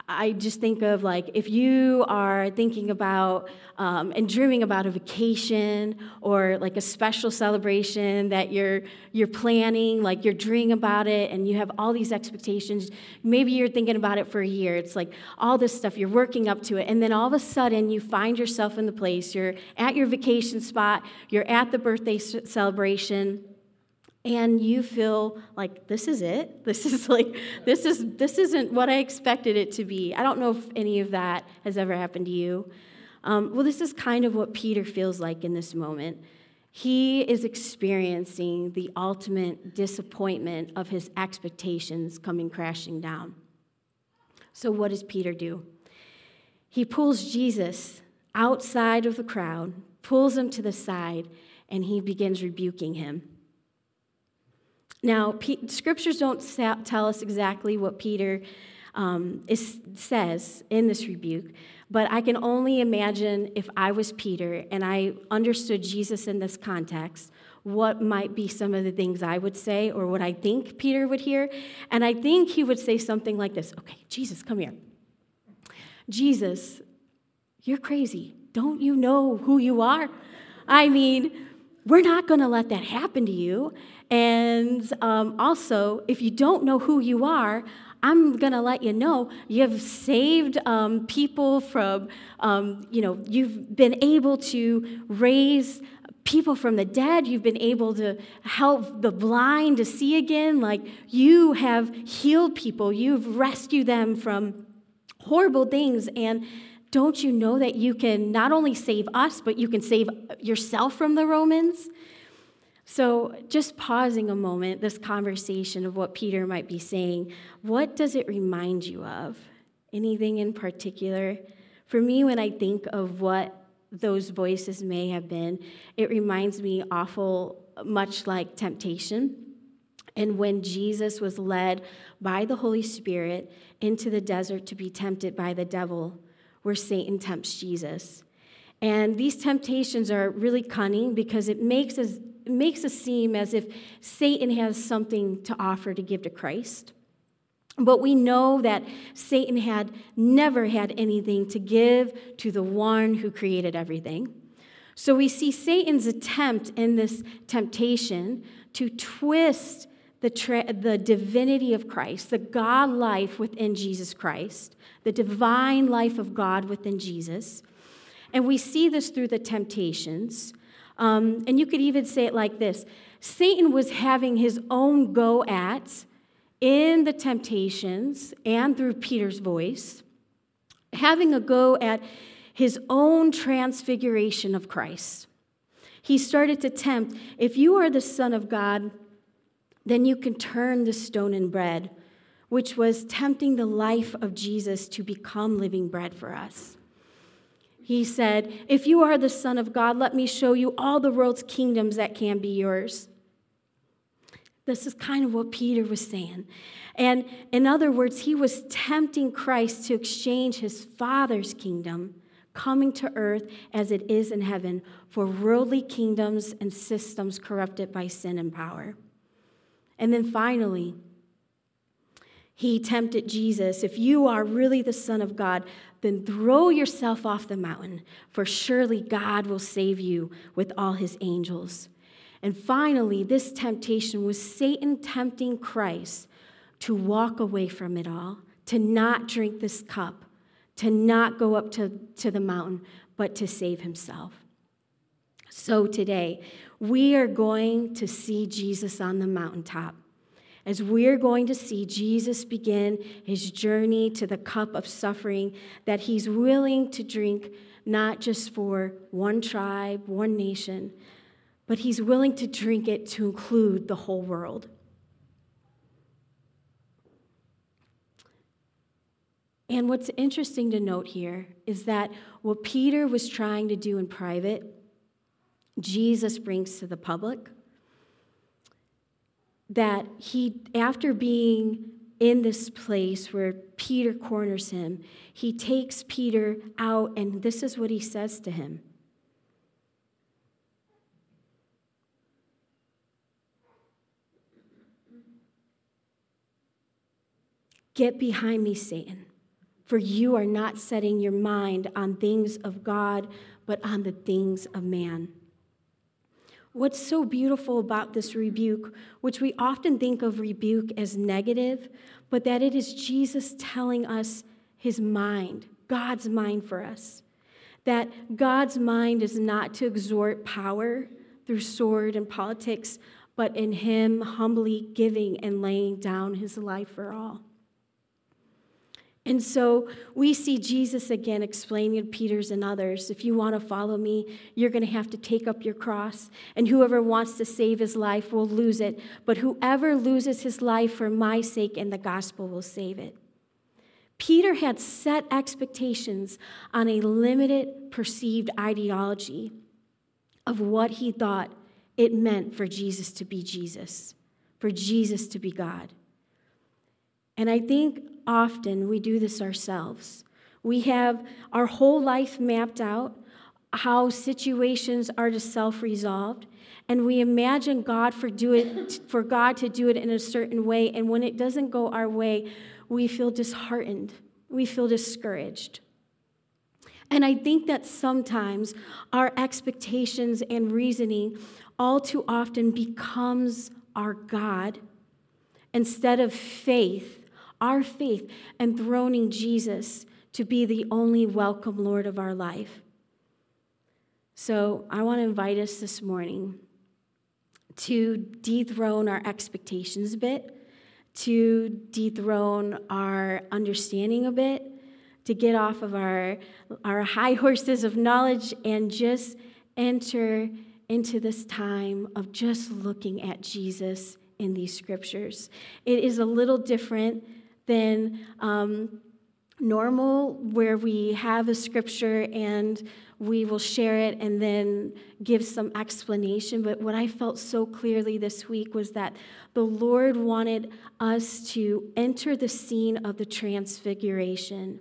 I 0.08 0.32
just 0.32 0.60
think 0.60 0.82
of 0.82 1.02
like 1.02 1.30
if 1.34 1.50
you 1.50 2.04
are 2.06 2.50
thinking 2.50 2.90
about 2.90 3.48
um, 3.76 4.12
and 4.14 4.28
dreaming 4.28 4.62
about 4.62 4.86
a 4.86 4.90
vacation 4.90 5.98
or 6.20 6.58
like 6.58 6.76
a 6.76 6.80
special 6.80 7.28
celebration 7.32 8.28
that 8.28 8.52
you're 8.52 8.82
you're 9.10 9.26
planning, 9.26 10.04
like 10.04 10.24
you're 10.24 10.32
dreaming 10.32 10.70
about 10.70 11.08
it 11.08 11.32
and 11.32 11.48
you 11.48 11.56
have 11.56 11.72
all 11.76 11.92
these 11.92 12.12
expectations. 12.12 12.88
Maybe 13.24 13.50
you're 13.50 13.68
thinking 13.68 13.96
about 13.96 14.18
it 14.18 14.28
for 14.28 14.40
a 14.40 14.46
year. 14.46 14.76
It's 14.76 14.94
like 14.94 15.12
all 15.38 15.58
this 15.58 15.76
stuff 15.76 15.98
you're 15.98 16.08
working 16.08 16.48
up 16.48 16.62
to 16.64 16.76
it, 16.76 16.88
and 16.88 17.02
then 17.02 17.12
all 17.12 17.26
of 17.26 17.32
a 17.32 17.40
sudden 17.40 17.90
you 17.90 18.00
find 18.00 18.38
yourself 18.38 18.78
in 18.78 18.86
the 18.86 18.92
place. 18.92 19.34
You're 19.34 19.54
at 19.76 19.96
your 19.96 20.06
vacation 20.06 20.60
spot. 20.60 21.02
You're 21.30 21.48
at 21.48 21.72
the 21.72 21.78
birthday 21.78 22.18
celebration 22.18 23.42
and 24.26 24.60
you 24.60 24.82
feel 24.82 25.38
like 25.56 25.86
this 25.86 26.08
is 26.08 26.20
it. 26.20 26.52
This 26.64 26.84
is 26.84 27.08
like 27.08 27.36
this 27.64 27.84
is 27.84 28.04
this 28.16 28.38
isn't 28.38 28.72
what 28.72 28.90
i 28.90 28.98
expected 28.98 29.56
it 29.56 29.70
to 29.72 29.84
be. 29.84 30.14
I 30.14 30.22
don't 30.22 30.40
know 30.40 30.50
if 30.50 30.66
any 30.74 30.98
of 31.00 31.12
that 31.12 31.44
has 31.62 31.78
ever 31.78 31.94
happened 31.94 32.26
to 32.26 32.32
you. 32.32 32.68
Um, 33.22 33.54
well 33.54 33.64
this 33.64 33.80
is 33.80 33.92
kind 33.92 34.24
of 34.24 34.34
what 34.34 34.52
peter 34.52 34.84
feels 34.84 35.20
like 35.20 35.44
in 35.44 35.54
this 35.54 35.74
moment. 35.74 36.18
He 36.72 37.22
is 37.22 37.44
experiencing 37.44 38.72
the 38.72 38.90
ultimate 38.96 39.74
disappointment 39.74 40.72
of 40.76 40.88
his 40.88 41.10
expectations 41.16 42.18
coming 42.18 42.50
crashing 42.50 43.00
down. 43.00 43.36
So 44.52 44.70
what 44.70 44.90
does 44.90 45.04
peter 45.04 45.32
do? 45.32 45.64
He 46.68 46.84
pulls 46.84 47.32
jesus 47.32 48.02
outside 48.34 49.06
of 49.06 49.16
the 49.16 49.24
crowd 49.24 49.72
pulls 50.02 50.36
him 50.36 50.50
to 50.50 50.62
the 50.62 50.72
side 50.72 51.28
and 51.68 51.84
he 51.84 52.00
begins 52.00 52.42
rebuking 52.42 52.94
him 52.94 53.22
now, 55.06 55.32
P- 55.38 55.66
scriptures 55.68 56.18
don't 56.18 56.42
sa- 56.42 56.76
tell 56.84 57.06
us 57.06 57.22
exactly 57.22 57.76
what 57.76 57.98
Peter 57.98 58.42
um, 58.94 59.42
is, 59.46 59.80
says 59.94 60.64
in 60.68 60.88
this 60.88 61.06
rebuke, 61.06 61.52
but 61.90 62.10
I 62.10 62.20
can 62.20 62.36
only 62.36 62.80
imagine 62.80 63.52
if 63.54 63.68
I 63.76 63.92
was 63.92 64.12
Peter 64.12 64.64
and 64.70 64.84
I 64.84 65.12
understood 65.30 65.82
Jesus 65.82 66.26
in 66.26 66.40
this 66.40 66.56
context, 66.56 67.30
what 67.62 68.02
might 68.02 68.34
be 68.34 68.48
some 68.48 68.74
of 68.74 68.84
the 68.84 68.90
things 68.90 69.22
I 69.22 69.38
would 69.38 69.56
say 69.56 69.90
or 69.90 70.06
what 70.06 70.22
I 70.22 70.32
think 70.32 70.78
Peter 70.78 71.06
would 71.06 71.20
hear. 71.20 71.48
And 71.90 72.04
I 72.04 72.14
think 72.14 72.50
he 72.50 72.64
would 72.64 72.78
say 72.78 72.98
something 72.98 73.36
like 73.36 73.54
this 73.54 73.72
Okay, 73.78 73.98
Jesus, 74.08 74.42
come 74.42 74.58
here. 74.58 74.74
Jesus, 76.08 76.80
you're 77.62 77.78
crazy. 77.78 78.34
Don't 78.52 78.80
you 78.80 78.96
know 78.96 79.36
who 79.36 79.58
you 79.58 79.80
are? 79.80 80.08
I 80.68 80.88
mean, 80.88 81.46
we're 81.86 82.02
not 82.02 82.26
going 82.26 82.40
to 82.40 82.48
let 82.48 82.68
that 82.68 82.84
happen 82.84 83.24
to 83.26 83.32
you. 83.32 83.72
And 84.10 84.92
um, 85.00 85.36
also, 85.38 86.02
if 86.08 86.20
you 86.20 86.30
don't 86.30 86.64
know 86.64 86.78
who 86.80 87.00
you 87.00 87.24
are, 87.24 87.64
I'm 88.02 88.36
going 88.36 88.52
to 88.52 88.60
let 88.60 88.82
you 88.82 88.92
know 88.92 89.30
you've 89.48 89.80
saved 89.80 90.58
um, 90.66 91.06
people 91.06 91.60
from, 91.60 92.08
um, 92.40 92.86
you 92.90 93.00
know, 93.00 93.18
you've 93.24 93.74
been 93.74 93.96
able 94.02 94.36
to 94.38 95.02
raise 95.08 95.80
people 96.24 96.56
from 96.56 96.76
the 96.76 96.84
dead. 96.84 97.26
You've 97.26 97.42
been 97.42 97.60
able 97.60 97.94
to 97.94 98.18
help 98.42 99.00
the 99.00 99.12
blind 99.12 99.78
to 99.78 99.84
see 99.84 100.16
again. 100.16 100.60
Like 100.60 100.82
you 101.08 101.54
have 101.54 101.94
healed 102.04 102.54
people, 102.54 102.92
you've 102.92 103.36
rescued 103.36 103.86
them 103.86 104.16
from 104.16 104.66
horrible 105.20 105.64
things. 105.64 106.08
And 106.14 106.44
don't 106.96 107.22
you 107.22 107.30
know 107.30 107.58
that 107.58 107.74
you 107.74 107.94
can 107.94 108.32
not 108.32 108.52
only 108.52 108.72
save 108.72 109.06
us, 109.12 109.42
but 109.42 109.58
you 109.58 109.68
can 109.68 109.82
save 109.82 110.08
yourself 110.40 110.94
from 110.94 111.14
the 111.14 111.26
Romans? 111.26 111.90
So, 112.86 113.34
just 113.50 113.76
pausing 113.76 114.30
a 114.30 114.34
moment, 114.34 114.80
this 114.80 114.96
conversation 114.96 115.84
of 115.84 115.94
what 115.94 116.14
Peter 116.14 116.46
might 116.46 116.66
be 116.66 116.78
saying, 116.78 117.34
what 117.60 117.96
does 117.96 118.14
it 118.14 118.26
remind 118.26 118.86
you 118.86 119.04
of? 119.04 119.36
Anything 119.92 120.38
in 120.38 120.54
particular? 120.54 121.36
For 121.84 122.00
me, 122.00 122.24
when 122.24 122.38
I 122.38 122.48
think 122.48 122.86
of 122.94 123.20
what 123.20 123.54
those 123.92 124.30
voices 124.30 124.82
may 124.82 125.10
have 125.10 125.28
been, 125.28 125.58
it 125.98 126.08
reminds 126.08 126.62
me 126.62 126.82
awful 126.90 127.62
much 127.84 128.26
like 128.26 128.56
temptation. 128.56 129.36
And 130.16 130.38
when 130.38 130.62
Jesus 130.62 131.20
was 131.20 131.38
led 131.38 131.82
by 132.22 132.46
the 132.46 132.56
Holy 132.56 132.80
Spirit 132.80 133.52
into 133.82 134.08
the 134.08 134.22
desert 134.22 134.64
to 134.68 134.74
be 134.74 134.88
tempted 134.88 135.36
by 135.36 135.52
the 135.52 135.66
devil, 135.66 136.18
where 136.66 136.74
Satan 136.74 137.16
tempts 137.20 137.60
Jesus. 137.60 138.24
And 138.82 139.16
these 139.16 139.36
temptations 139.36 140.10
are 140.10 140.30
really 140.30 140.64
cunning 140.64 141.14
because 141.14 141.48
it 141.48 141.62
makes 141.62 141.96
us 141.96 142.18
it 142.44 142.52
makes 142.52 142.84
us 142.84 142.92
seem 142.92 143.36
as 143.36 143.54
if 143.54 143.72
Satan 144.00 144.50
has 144.50 144.82
something 144.84 145.42
to 145.44 145.54
offer 145.60 145.94
to 145.94 146.02
give 146.02 146.22
to 146.22 146.30
Christ. 146.30 146.92
But 147.78 148.00
we 148.00 148.16
know 148.16 148.60
that 148.62 148.82
Satan 149.14 149.58
had 149.58 149.92
never 150.16 150.66
had 150.66 150.92
anything 150.96 151.48
to 151.50 151.60
give 151.60 152.36
to 152.38 152.50
the 152.50 152.62
one 152.64 153.14
who 153.14 153.30
created 153.30 153.76
everything. 153.76 154.34
So 154.96 155.14
we 155.14 155.28
see 155.28 155.52
Satan's 155.52 156.06
attempt 156.06 156.70
in 156.70 156.96
this 156.96 157.22
temptation 157.46 158.42
to 158.72 158.88
twist 158.88 159.86
the, 160.20 160.30
tra- 160.30 160.72
the 160.72 160.98
divinity 160.98 161.74
of 161.74 161.88
Christ, 161.88 162.30
the 162.30 162.38
God 162.38 162.90
life 162.90 163.38
within 163.38 163.74
Jesus 163.74 164.14
Christ, 164.14 164.76
the 165.04 165.12
divine 165.12 165.86
life 165.86 166.18
of 166.18 166.34
God 166.34 166.66
within 166.66 166.98
Jesus. 166.98 167.62
And 168.32 168.46
we 168.46 168.58
see 168.58 168.88
this 168.88 169.10
through 169.10 169.28
the 169.28 169.38
temptations. 169.38 170.52
Um, 170.98 171.44
and 171.46 171.58
you 171.58 171.66
could 171.66 171.80
even 171.80 172.04
say 172.04 172.26
it 172.26 172.34
like 172.34 172.58
this 172.58 172.84
Satan 173.20 173.72
was 173.72 173.90
having 173.90 174.36
his 174.36 174.60
own 174.70 175.12
go 175.12 175.44
at 175.44 176.04
in 176.60 177.04
the 177.04 177.12
temptations 177.12 178.32
and 178.44 178.76
through 178.76 178.94
Peter's 178.94 179.40
voice, 179.40 180.02
having 180.92 181.34
a 181.34 181.40
go 181.40 181.76
at 181.76 182.02
his 182.52 182.78
own 182.88 183.30
transfiguration 183.30 184.54
of 184.54 184.68
Christ. 184.68 185.26
He 186.00 186.16
started 186.16 186.60
to 186.62 186.70
tempt 186.70 187.16
if 187.36 187.58
you 187.58 187.74
are 187.76 187.90
the 187.90 188.00
Son 188.00 188.32
of 188.32 188.48
God, 188.48 188.90
then 189.86 190.04
you 190.04 190.16
can 190.16 190.34
turn 190.34 190.84
the 190.84 190.92
stone 190.92 191.32
and 191.32 191.50
bread, 191.50 191.90
which 192.48 192.76
was 192.76 193.04
tempting 193.04 193.56
the 193.56 193.66
life 193.66 194.14
of 194.16 194.34
Jesus 194.34 194.88
to 194.88 195.02
become 195.02 195.58
living 195.58 195.88
bread 195.88 196.14
for 196.14 196.34
us. 196.34 196.76
He 197.82 198.04
said, 198.04 198.52
If 198.68 198.88
you 198.88 199.02
are 199.02 199.16
the 199.16 199.28
Son 199.28 199.58
of 199.58 199.72
God, 199.72 199.96
let 199.96 200.12
me 200.12 200.26
show 200.26 200.54
you 200.54 200.74
all 200.76 200.98
the 200.98 201.12
world's 201.12 201.44
kingdoms 201.44 201.94
that 201.94 202.16
can 202.16 202.38
be 202.38 202.48
yours. 202.48 203.08
This 204.64 204.88
is 204.88 204.94
kind 204.94 205.24
of 205.24 205.32
what 205.32 205.52
Peter 205.52 205.84
was 205.84 206.04
saying. 206.04 206.48
And 206.96 207.24
in 207.52 207.64
other 207.64 207.92
words, 207.92 208.20
he 208.20 208.34
was 208.34 208.62
tempting 208.62 209.30
Christ 209.30 209.86
to 209.86 209.94
exchange 209.94 210.56
his 210.56 210.84
Father's 210.84 211.54
kingdom, 211.54 212.16
coming 212.52 212.92
to 212.94 213.12
earth 213.14 213.48
as 213.72 213.92
it 213.92 214.10
is 214.10 214.32
in 214.32 214.42
heaven, 214.42 214.82
for 215.08 215.24
worldly 215.24 215.82
kingdoms 215.82 216.56
and 216.60 216.72
systems 216.72 217.38
corrupted 217.38 217.92
by 217.92 218.08
sin 218.08 218.36
and 218.38 218.52
power. 218.52 218.96
And 219.98 220.12
then 220.12 220.24
finally, 220.24 220.94
he 222.54 222.80
tempted 222.80 223.28
Jesus, 223.28 223.82
if 223.82 223.98
you 223.98 224.26
are 224.26 224.44
really 224.44 224.80
the 224.80 224.92
Son 224.92 225.20
of 225.20 225.36
God, 225.36 225.64
then 226.00 226.24
throw 226.24 226.68
yourself 226.68 227.26
off 227.26 227.48
the 227.48 227.56
mountain, 227.56 228.02
for 228.30 228.44
surely 228.44 229.00
God 229.00 229.46
will 229.46 229.58
save 229.58 230.00
you 230.00 230.30
with 230.54 230.72
all 230.78 230.94
his 230.94 231.18
angels. 231.20 231.88
And 232.42 232.56
finally, 232.56 233.22
this 233.22 233.52
temptation 233.52 234.24
was 234.24 234.40
Satan 234.40 234.98
tempting 235.02 235.58
Christ, 235.58 236.28
to 236.80 236.94
walk 236.94 237.40
away 237.40 237.68
from 237.68 237.96
it 237.96 238.06
all, 238.06 238.38
to 238.66 238.78
not 238.78 239.28
drink 239.28 239.60
this 239.60 239.82
cup, 239.82 240.24
to 240.76 240.90
not 240.90 241.38
go 241.38 241.54
up 241.54 241.70
to, 241.72 242.00
to 242.16 242.30
the 242.30 242.40
mountain, 242.40 242.82
but 243.16 243.34
to 243.36 243.46
save 243.46 243.80
himself. 243.80 244.34
So 245.50 245.86
today, 245.86 246.42
we 246.78 247.14
are 247.14 247.26
going 247.26 247.94
to 247.94 248.06
see 248.06 248.46
Jesus 248.46 249.00
on 249.00 249.18
the 249.18 249.26
mountaintop. 249.26 249.94
As 250.64 250.82
we're 250.82 251.16
going 251.16 251.46
to 251.46 251.54
see 251.54 251.86
Jesus 251.86 252.44
begin 252.44 252.98
his 253.24 253.50
journey 253.52 254.10
to 254.10 254.26
the 254.26 254.36
cup 254.36 254.74
of 254.74 254.86
suffering 254.86 255.54
that 255.84 256.00
he's 256.00 256.28
willing 256.28 256.90
to 256.90 257.04
drink, 257.04 257.52
not 257.84 258.20
just 258.20 258.52
for 258.52 258.92
one 259.12 259.40
tribe, 259.40 260.02
one 260.06 260.36
nation, 260.36 260.92
but 261.66 261.78
he's 261.80 262.02
willing 262.02 262.34
to 262.36 262.46
drink 262.46 262.88
it 262.88 263.06
to 263.06 263.26
include 263.26 263.86
the 263.86 263.94
whole 263.94 264.22
world. 264.22 264.68
And 269.68 269.88
what's 269.88 270.10
interesting 270.16 270.70
to 270.70 270.80
note 270.80 271.08
here 271.08 271.48
is 271.66 271.84
that 271.84 272.10
what 272.42 272.62
Peter 272.62 273.06
was 273.06 273.28
trying 273.28 273.68
to 273.68 273.76
do 273.76 273.98
in 273.98 274.06
private, 274.06 274.75
Jesus 275.78 276.38
brings 276.38 276.78
to 276.78 276.86
the 276.86 276.96
public. 276.96 277.50
That 279.68 280.06
he, 280.18 280.60
after 280.74 281.12
being 281.12 281.90
in 282.20 282.42
this 282.42 282.70
place 282.70 283.32
where 283.32 283.52
Peter 283.52 284.14
corners 284.14 284.70
him, 284.70 285.02
he 285.32 285.52
takes 285.52 286.04
Peter 286.06 286.56
out, 286.78 287.12
and 287.16 287.42
this 287.42 287.62
is 287.62 287.76
what 287.76 287.90
he 287.90 288.00
says 288.00 288.40
to 288.40 288.50
him. 288.50 288.80
Get 297.94 298.18
behind 298.18 298.62
me, 298.62 298.74
Satan 298.74 299.26
for 299.86 299.98
you 299.98 300.34
are 300.34 300.44
not 300.44 300.78
setting 300.78 301.20
your 301.20 301.32
mind 301.32 301.90
on 301.94 302.16
things 302.16 302.56
of 302.58 302.82
God, 302.82 303.28
but 303.64 303.82
on 303.84 304.02
the 304.02 304.12
things 304.12 304.66
of 304.66 304.82
man. 304.82 305.28
What's 306.76 306.98
so 306.98 307.24
beautiful 307.24 307.78
about 307.78 308.12
this 308.12 308.34
rebuke, 308.34 308.94
which 309.22 309.40
we 309.40 309.54
often 309.58 309.98
think 309.98 310.20
of 310.20 310.40
rebuke 310.40 310.90
as 310.98 311.16
negative, 311.16 311.88
but 312.28 312.44
that 312.44 312.60
it 312.60 312.74
is 312.74 312.92
Jesus 312.92 313.54
telling 313.58 314.04
us 314.04 314.44
his 314.76 315.00
mind, 315.00 315.64
God's 315.88 316.28
mind 316.28 316.68
for 316.68 316.84
us. 316.84 317.22
That 317.84 318.36
God's 318.36 318.76
mind 318.76 319.22
is 319.22 319.38
not 319.38 319.72
to 319.76 319.86
exhort 319.86 320.44
power 320.44 321.08
through 321.46 321.60
sword 321.60 322.14
and 322.14 322.28
politics, 322.28 322.98
but 323.36 323.56
in 323.56 323.72
him 323.72 324.20
humbly 324.20 324.90
giving 324.92 325.40
and 325.40 325.62
laying 325.62 325.96
down 325.96 326.34
his 326.34 326.58
life 326.58 326.90
for 326.90 327.10
all. 327.10 327.40
And 329.26 329.42
so 329.42 329.88
we 330.14 330.32
see 330.32 330.56
Jesus 330.56 331.10
again 331.10 331.42
explaining 331.42 332.00
to 332.00 332.08
Peter's 332.08 332.52
and 332.52 332.62
others 332.62 333.10
if 333.10 333.24
you 333.24 333.34
want 333.34 333.60
to 333.60 333.60
follow 333.60 333.96
me, 333.96 334.38
you're 334.54 334.70
going 334.70 334.86
to 334.86 334.90
have 334.90 335.10
to 335.10 335.16
take 335.16 335.48
up 335.48 335.64
your 335.64 335.74
cross. 335.74 336.30
And 336.54 336.68
whoever 336.68 337.02
wants 337.02 337.36
to 337.38 337.44
save 337.44 337.80
his 337.80 337.96
life 337.96 338.32
will 338.32 338.46
lose 338.46 338.80
it. 338.80 339.00
But 339.24 339.38
whoever 339.38 339.96
loses 339.96 340.42
his 340.42 340.62
life 340.62 340.94
for 340.94 341.10
my 341.10 341.40
sake 341.40 341.76
and 341.76 341.92
the 341.92 341.98
gospel 341.98 342.46
will 342.46 342.62
save 342.62 343.00
it. 343.00 343.16
Peter 344.16 344.54
had 344.54 344.78
set 344.78 345.24
expectations 345.30 346.38
on 346.72 346.88
a 346.88 347.00
limited 347.00 347.90
perceived 347.90 348.48
ideology 348.58 349.52
of 350.46 350.60
what 350.60 350.92
he 350.92 351.10
thought 351.10 351.50
it 351.96 352.14
meant 352.14 352.54
for 352.54 352.66
Jesus 352.68 353.12
to 353.12 353.24
be 353.24 353.42
Jesus, 353.42 354.14
for 354.58 354.70
Jesus 354.70 355.26
to 355.28 355.40
be 355.40 355.50
God. 355.50 355.92
And 357.36 357.50
I 357.50 357.58
think 357.60 358.02
often 358.26 358.88
we 358.88 358.98
do 358.98 359.18
this 359.18 359.40
ourselves. 359.40 360.24
We 360.62 360.80
have 360.82 361.24
our 361.52 361.66
whole 361.66 362.02
life 362.02 362.40
mapped 362.40 362.80
out, 362.80 363.16
how 363.72 364.08
situations 364.10 365.10
are 365.16 365.30
to 365.30 365.38
self 365.38 365.82
resolved, 365.82 366.46
and 366.88 367.04
we 367.04 367.20
imagine 367.20 367.82
God 367.82 368.14
for, 368.14 368.30
do 368.30 368.52
it, 368.52 369.00
for 369.08 369.22
God 369.22 369.56
to 369.58 369.68
do 369.68 369.88
it 369.88 369.96
in 369.96 370.10
a 370.10 370.18
certain 370.18 370.64
way. 370.64 370.90
And 370.90 371.08
when 371.08 371.22
it 371.22 371.36
doesn't 371.36 371.70
go 371.70 371.90
our 371.90 372.08
way, 372.08 372.52
we 372.88 373.08
feel 373.08 373.30
disheartened, 373.30 374.12
we 374.48 374.64
feel 374.64 374.88
discouraged. 374.88 375.80
And 377.10 377.24
I 377.24 377.34
think 377.34 377.66
that 377.66 377.86
sometimes 377.86 378.74
our 379.12 379.32
expectations 379.36 380.42
and 380.50 380.72
reasoning 380.72 381.38
all 381.78 382.00
too 382.00 382.24
often 382.26 382.72
becomes 382.72 383.70
our 383.94 384.14
God 384.14 384.80
instead 385.72 386.18
of 386.18 386.32
faith 386.32 387.25
our 387.60 387.82
faith 387.82 388.30
enthroning 388.60 389.30
Jesus 389.30 390.06
to 390.32 390.44
be 390.44 390.64
the 390.64 390.86
only 390.90 391.24
welcome 391.26 391.82
Lord 391.82 392.06
of 392.06 392.18
our 392.18 392.34
life. 392.34 392.82
So 394.34 394.84
I 394.90 395.02
want 395.02 395.18
to 395.20 395.24
invite 395.24 395.58
us 395.58 395.76
this 395.76 396.02
morning 396.02 396.58
to 397.76 398.18
dethrone 398.40 399.08
our 399.08 399.22
expectations 399.24 400.12
a 400.14 400.18
bit, 400.18 400.68
to 401.14 401.70
dethrone 401.90 402.78
our 402.90 403.42
understanding 403.50 404.26
a 404.26 404.32
bit, 404.32 404.62
to 405.24 405.34
get 405.34 405.54
off 405.54 405.82
of 405.82 405.94
our, 405.94 406.36
our 406.84 407.02
high 407.02 407.32
horses 407.44 407.84
of 407.84 407.96
knowledge 407.96 408.54
and 408.64 408.90
just 408.90 409.36
enter 409.76 410.50
into 410.88 411.18
this 411.18 411.44
time 411.44 412.08
of 412.14 412.32
just 412.32 412.70
looking 412.70 413.22
at 413.22 413.40
Jesus 413.40 414.18
in 414.38 414.54
these 414.54 414.76
scriptures. 414.76 415.50
It 415.84 416.04
is 416.04 416.18
a 416.18 416.24
little 416.24 416.58
different 416.58 417.24
than 417.66 418.26
um, 418.40 419.00
normal, 419.58 420.34
where 420.34 420.76
we 420.76 421.12
have 421.12 421.48
a 421.48 421.54
scripture 421.54 422.26
and 422.32 422.88
we 423.18 423.44
will 423.44 423.58
share 423.58 423.98
it 423.98 424.18
and 424.20 424.40
then 424.40 424.92
give 425.22 425.44
some 425.44 425.72
explanation. 425.74 426.62
But 426.62 426.80
what 426.80 426.94
I 426.94 427.08
felt 427.08 427.38
so 427.38 427.64
clearly 427.64 428.18
this 428.18 428.48
week 428.48 428.74
was 428.74 428.90
that 428.92 429.16
the 429.54 429.62
Lord 429.62 430.16
wanted 430.16 430.72
us 431.00 431.50
to 431.52 431.90
enter 431.96 432.36
the 432.36 432.48
scene 432.48 432.98
of 432.98 433.16
the 433.16 433.24
transfiguration 433.24 434.80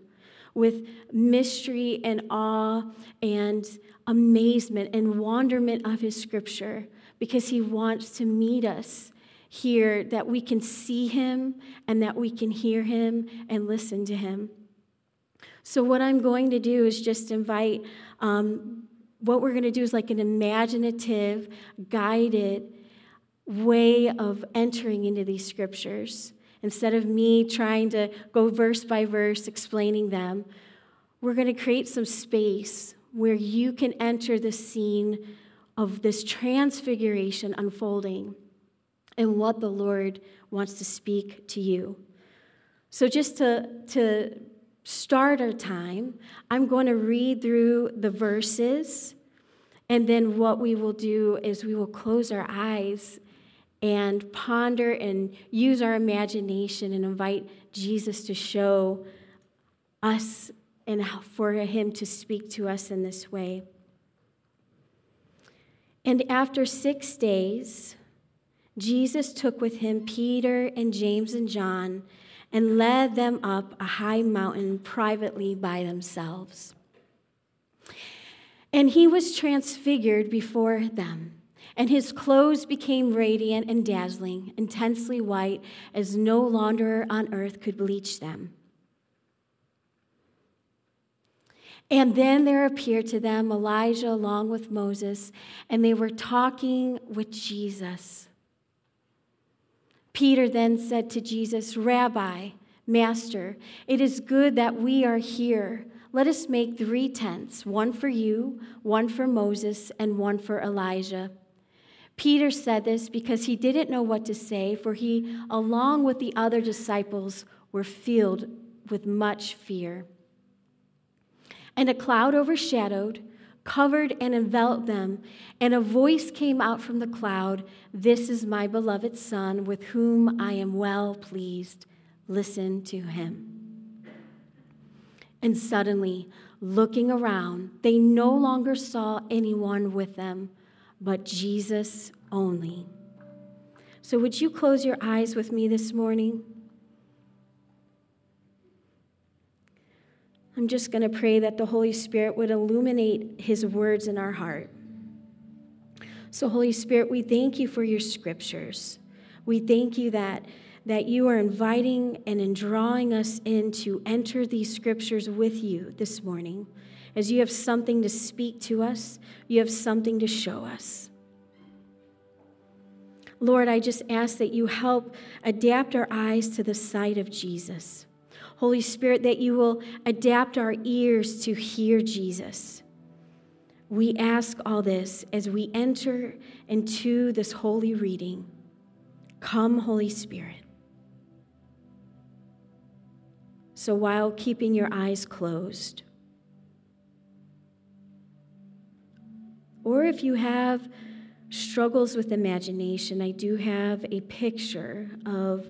with 0.54 0.88
mystery 1.12 2.02
and 2.04 2.24
awe 2.30 2.84
and 3.22 3.66
amazement 4.08 4.94
and 4.94 5.20
wonderment 5.20 5.86
of 5.86 6.02
His 6.02 6.20
scripture 6.20 6.88
because 7.20 7.50
He 7.50 7.62
wants 7.62 8.10
to 8.18 8.26
meet 8.26 8.66
us 8.66 9.12
here 9.50 10.04
that 10.04 10.28
we 10.28 10.42
can 10.42 10.62
see 10.62 11.08
him 11.08 11.56
and 11.88 12.02
that 12.02 12.16
we 12.16 12.30
can 12.30 12.52
hear 12.52 12.84
him 12.84 13.28
and 13.50 13.68
listen 13.68 14.06
to 14.06 14.16
him. 14.16 14.50
So, 15.64 15.84
what 15.84 16.02
I'm 16.02 16.22
going 16.22 16.52
to 16.52 16.60
do 16.60 16.86
is 16.86 17.02
just 17.02 17.32
invite, 17.32 17.82
um, 18.20 18.84
what 19.20 19.42
we're 19.42 19.52
going 19.52 19.64
to 19.64 19.72
do 19.72 19.82
is 19.82 19.94
like 19.94 20.12
an 20.12 20.20
imaginative, 20.20 21.50
guided 21.90 22.72
way 23.48 24.10
of 24.10 24.46
entering 24.54 25.06
into 25.06 25.24
these 25.24 25.46
scriptures. 25.46 26.34
Instead 26.62 26.94
of 26.94 27.06
me 27.06 27.48
trying 27.48 27.90
to 27.92 28.10
go 28.32 28.50
verse 28.50 28.84
by 28.84 29.06
verse 29.06 29.48
explaining 29.48 30.10
them, 30.10 30.46
we're 31.22 31.34
going 31.34 31.48
to 31.48 31.54
create 31.54 31.88
some 31.88 32.06
space 32.06 32.96
where 33.12 33.34
you 33.34 33.72
can 33.72 33.94
enter 33.94 34.38
the 34.38 34.52
scene 34.52 35.36
of 35.78 36.02
this 36.02 36.24
transfiguration 36.24 37.56
unfolding 37.58 38.36
and 39.18 39.36
what 39.36 39.60
the 39.60 39.70
Lord 39.70 40.22
wants 40.52 40.74
to 40.76 40.86
speak 40.86 41.48
to 41.50 41.62
you. 41.62 41.98
So, 42.90 43.08
just 43.08 43.38
to, 43.38 43.70
to 43.90 44.40
start 44.84 45.42
our 45.42 45.52
time, 45.52 46.16
I'm 46.50 46.68
going 46.68 46.86
to 46.88 46.96
read 46.96 47.42
through 47.42 47.92
the 47.98 48.10
verses, 48.10 49.16
and 49.90 50.08
then 50.08 50.38
what 50.38 50.60
we 50.60 50.76
will 50.76 50.94
do 50.94 51.38
is 51.44 51.66
we 51.66 51.76
will 51.76 51.88
close 51.88 52.32
our 52.32 52.46
eyes 52.50 53.20
and 53.82 54.32
ponder 54.32 54.92
and 54.92 55.36
use 55.52 55.82
our 55.82 55.94
imagination 55.94 56.94
and 56.94 57.04
invite 57.06 57.50
Jesus 57.72 58.24
to 58.26 58.34
show 58.34 59.06
us 60.02 60.52
and 60.88 61.06
for 61.08 61.54
him 61.54 61.92
to 61.92 62.06
speak 62.06 62.50
to 62.52 62.70
us 62.70 62.92
in 62.92 63.04
this 63.04 63.32
way. 63.32 63.64
And 66.04 66.24
after 66.30 66.66
six 66.66 67.18
days, 67.18 67.96
Jesus 68.78 69.32
took 69.32 69.62
with 69.62 69.78
him 69.78 70.06
Peter 70.06 70.72
and 70.76 70.94
James 70.94 71.34
and 71.34 71.48
John 71.48 72.04
and 72.52 72.78
led 72.78 73.16
them 73.16 73.40
up 73.44 73.74
a 73.80 73.86
high 73.86 74.22
mountain 74.22 74.80
privately 74.80 75.56
by 75.56 75.84
themselves. 75.84 76.74
And 78.74 78.90
he 78.90 79.08
was 79.08 79.36
transfigured 79.38 80.30
before 80.30 80.90
them, 80.92 81.42
and 81.78 81.90
his 81.90 82.12
clothes 82.12 82.66
became 82.66 83.14
radiant 83.14 83.70
and 83.70 83.86
dazzling, 83.86 84.54
intensely 84.58 85.22
white, 85.22 85.64
as 85.94 86.18
no 86.18 86.42
launderer 86.42 87.06
on 87.10 87.34
earth 87.34 87.62
could 87.62 87.78
bleach 87.78 88.20
them. 88.20 88.54
And 91.90 92.16
then 92.16 92.46
there 92.46 92.66
appeared 92.66 93.08
to 93.08 93.20
them 93.20 93.52
Elijah 93.52 94.10
along 94.10 94.50
with 94.50 94.72
Moses, 94.72 95.32
and 95.70 95.86
they 95.86 95.94
were 95.94 96.10
talking 96.10 97.00
with 97.08 97.32
Jesus. 97.32 98.28
Peter 100.16 100.48
then 100.48 100.78
said 100.78 101.10
to 101.10 101.20
Jesus, 101.20 101.76
Rabbi, 101.76 102.52
Master, 102.88 103.58
it 103.86 104.00
is 104.00 104.22
good 104.22 104.56
that 104.56 104.80
we 104.80 105.04
are 105.04 105.18
here. 105.18 105.86
Let 106.14 106.26
us 106.26 106.48
make 106.48 106.78
three 106.78 107.10
tents 107.10 107.66
one 107.66 107.92
for 107.92 108.08
you, 108.08 108.62
one 108.82 109.10
for 109.10 109.28
Moses, 109.28 109.92
and 110.00 110.18
one 110.18 110.40
for 110.40 110.62
Elijah. 110.62 111.32
Peter 112.16 112.50
said 112.50 112.86
this 112.86 113.10
because 113.10 113.46
he 113.46 113.58
didn't 113.58 113.90
know 113.90 114.02
what 114.02 114.24
to 114.24 114.34
say, 114.34 114.74
for 114.74 114.94
he, 114.94 115.38
along 115.50 116.06
with 116.06 116.20
the 116.20 116.34
other 116.34 116.62
disciples, 116.62 117.44
were 117.74 117.84
filled 117.84 118.48
with 118.90 119.06
much 119.06 119.54
fear. 119.54 120.06
And 121.76 121.90
a 121.90 121.94
cloud 121.94 122.34
overshadowed, 122.34 123.22
covered, 123.66 124.16
and 124.22 124.34
enveloped 124.34 124.86
them, 124.86 125.22
and 125.60 125.74
a 125.74 125.82
voice 125.82 126.32
came 126.32 126.62
out 126.62 126.80
from 126.80 127.00
the 127.00 127.08
cloud 127.08 127.64
This 127.94 128.30
is 128.30 128.46
my 128.46 128.68
beloved 128.68 129.18
Son, 129.18 129.66
with 129.66 129.84
whom 129.86 130.40
I 130.40 130.54
am 130.54 130.74
well 130.76 131.16
pleased. 131.16 131.86
Listen 132.28 132.84
to 132.86 133.02
him. 133.02 134.04
And 135.42 135.58
suddenly, 135.58 136.30
looking 136.62 137.12
around, 137.12 137.72
they 137.82 137.98
no 137.98 138.34
longer 138.34 138.76
saw 138.76 139.20
anyone 139.30 139.94
with 139.94 140.16
them, 140.16 140.52
but 141.02 141.26
Jesus 141.26 142.12
only. 142.32 142.86
So, 144.02 144.20
would 144.20 144.40
you 144.40 144.50
close 144.50 144.86
your 144.86 144.98
eyes 145.02 145.36
with 145.36 145.52
me 145.52 145.68
this 145.68 145.92
morning? 145.92 146.44
I'm 150.58 150.68
just 150.68 150.92
going 150.92 151.02
to 151.02 151.10
pray 151.10 151.40
that 151.40 151.58
the 151.58 151.66
Holy 151.66 151.92
Spirit 151.92 152.38
would 152.38 152.50
illuminate 152.50 153.42
his 153.42 153.66
words 153.66 154.08
in 154.08 154.18
our 154.18 154.32
heart. 154.32 154.70
So, 156.32 156.50
Holy 156.50 156.72
Spirit, 156.72 157.10
we 157.10 157.22
thank 157.22 157.60
you 157.60 157.68
for 157.68 157.84
your 157.84 158.00
scriptures. 158.00 159.00
We 159.46 159.60
thank 159.60 159.98
you 159.98 160.12
that 160.12 160.46
that 160.86 161.06
you 161.06 161.28
are 161.28 161.38
inviting 161.38 162.22
and 162.28 162.40
in 162.40 162.54
drawing 162.54 163.12
us 163.14 163.42
in 163.44 163.72
to 163.72 164.02
enter 164.06 164.46
these 164.46 164.74
scriptures 164.74 165.30
with 165.30 165.64
you 165.64 165.94
this 165.98 166.24
morning. 166.24 166.68
As 167.16 167.32
you 167.32 167.40
have 167.40 167.50
something 167.50 168.02
to 168.04 168.10
speak 168.10 168.62
to 168.62 168.84
us, 168.84 169.20
you 169.48 169.60
have 169.60 169.72
something 169.72 170.20
to 170.20 170.28
show 170.28 170.66
us. 170.66 171.10
Lord, 173.40 173.68
I 173.68 173.80
just 173.80 174.04
ask 174.10 174.38
that 174.38 174.54
you 174.54 174.68
help 174.68 175.16
adapt 175.44 175.96
our 175.96 176.08
eyes 176.12 176.50
to 176.50 176.64
the 176.64 176.74
sight 176.74 177.18
of 177.18 177.30
Jesus. 177.32 178.05
Holy 178.58 178.82
Spirit, 178.82 179.24
that 179.24 179.38
you 179.40 179.54
will 179.56 179.82
adapt 180.06 180.58
our 180.58 180.74
ears 180.84 181.44
to 181.46 181.54
hear 181.54 182.02
Jesus. 182.02 182.84
We 183.90 184.16
ask 184.18 184.58
all 184.66 184.82
this 184.82 185.26
as 185.32 185.50
we 185.50 185.70
enter 185.74 186.36
into 186.68 187.32
this 187.34 187.52
holy 187.52 187.94
reading. 187.94 188.50
Come, 189.40 189.80
Holy 189.80 190.10
Spirit. 190.10 190.64
So 193.74 193.94
while 193.94 194.32
keeping 194.32 194.74
your 194.74 194.88
eyes 194.92 195.26
closed, 195.26 196.04
or 199.84 200.04
if 200.04 200.24
you 200.24 200.34
have 200.34 200.90
struggles 201.50 202.16
with 202.16 202.32
imagination, 202.32 203.22
I 203.22 203.32
do 203.32 203.58
have 203.58 204.04
a 204.06 204.22
picture 204.22 205.12
of 205.26 205.70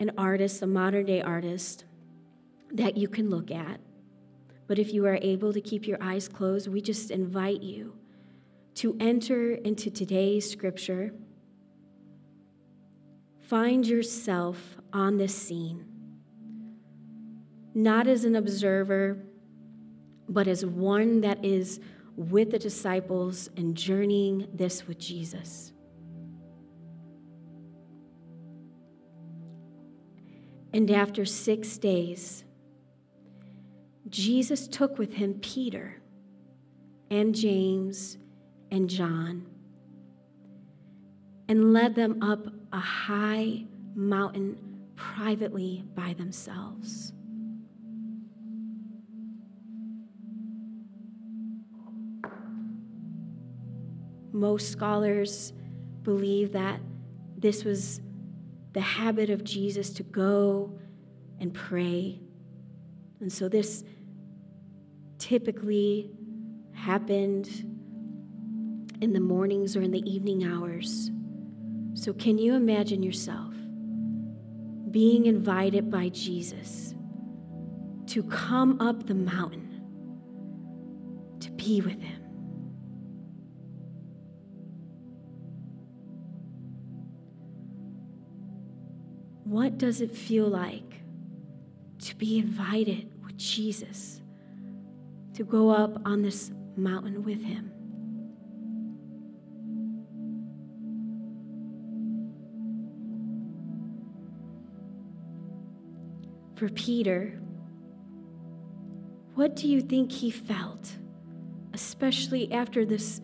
an 0.00 0.10
artist, 0.18 0.62
a 0.62 0.66
modern 0.66 1.06
day 1.06 1.22
artist, 1.22 1.84
that 2.72 2.96
you 2.96 3.06
can 3.06 3.30
look 3.30 3.50
at. 3.50 3.80
But 4.66 4.78
if 4.78 4.92
you 4.92 5.06
are 5.06 5.18
able 5.20 5.52
to 5.52 5.60
keep 5.60 5.86
your 5.86 6.02
eyes 6.02 6.28
closed, 6.28 6.66
we 6.66 6.80
just 6.80 7.10
invite 7.10 7.62
you 7.62 7.94
to 8.76 8.96
enter 8.98 9.52
into 9.52 9.90
today's 9.90 10.50
scripture. 10.50 11.12
Find 13.42 13.86
yourself 13.86 14.76
on 14.92 15.18
this 15.18 15.34
scene, 15.34 15.84
not 17.74 18.06
as 18.06 18.24
an 18.24 18.36
observer, 18.36 19.18
but 20.28 20.46
as 20.46 20.64
one 20.64 21.20
that 21.20 21.44
is 21.44 21.80
with 22.16 22.52
the 22.52 22.58
disciples 22.58 23.50
and 23.56 23.76
journeying 23.76 24.46
this 24.54 24.86
with 24.86 24.98
Jesus. 24.98 25.72
And 30.72 30.90
after 30.90 31.24
six 31.24 31.78
days, 31.78 32.44
Jesus 34.08 34.68
took 34.68 34.98
with 34.98 35.14
him 35.14 35.34
Peter 35.40 36.00
and 37.10 37.34
James 37.34 38.18
and 38.70 38.88
John 38.88 39.46
and 41.48 41.72
led 41.72 41.96
them 41.96 42.22
up 42.22 42.46
a 42.72 42.78
high 42.78 43.64
mountain 43.94 44.56
privately 44.94 45.84
by 45.94 46.14
themselves. 46.14 47.12
Most 54.32 54.70
scholars 54.70 55.52
believe 56.02 56.52
that 56.52 56.80
this 57.36 57.64
was 57.64 58.00
the 58.72 58.80
habit 58.80 59.30
of 59.30 59.44
Jesus 59.44 59.90
to 59.90 60.02
go 60.02 60.78
and 61.40 61.52
pray. 61.52 62.20
And 63.20 63.32
so 63.32 63.48
this 63.48 63.84
typically 65.18 66.10
happened 66.72 67.48
in 69.00 69.12
the 69.12 69.20
mornings 69.20 69.76
or 69.76 69.82
in 69.82 69.90
the 69.90 70.08
evening 70.10 70.44
hours. 70.44 71.10
So, 71.94 72.12
can 72.12 72.38
you 72.38 72.54
imagine 72.54 73.02
yourself 73.02 73.54
being 74.90 75.26
invited 75.26 75.90
by 75.90 76.08
Jesus 76.08 76.94
to 78.06 78.22
come 78.24 78.80
up 78.80 79.06
the 79.06 79.14
mountain 79.14 79.82
to 81.40 81.50
be 81.52 81.80
with 81.80 82.00
him. 82.00 82.19
What 89.50 89.78
does 89.78 90.00
it 90.00 90.14
feel 90.14 90.46
like 90.46 91.02
to 92.02 92.14
be 92.14 92.38
invited 92.38 93.10
with 93.24 93.36
Jesus 93.36 94.22
to 95.34 95.42
go 95.42 95.70
up 95.70 96.00
on 96.04 96.22
this 96.22 96.52
mountain 96.76 97.24
with 97.24 97.42
him? 97.42 97.72
For 106.54 106.68
Peter, 106.68 107.40
what 109.34 109.56
do 109.56 109.66
you 109.66 109.80
think 109.80 110.12
he 110.12 110.30
felt, 110.30 110.92
especially 111.74 112.52
after 112.52 112.86
this 112.86 113.20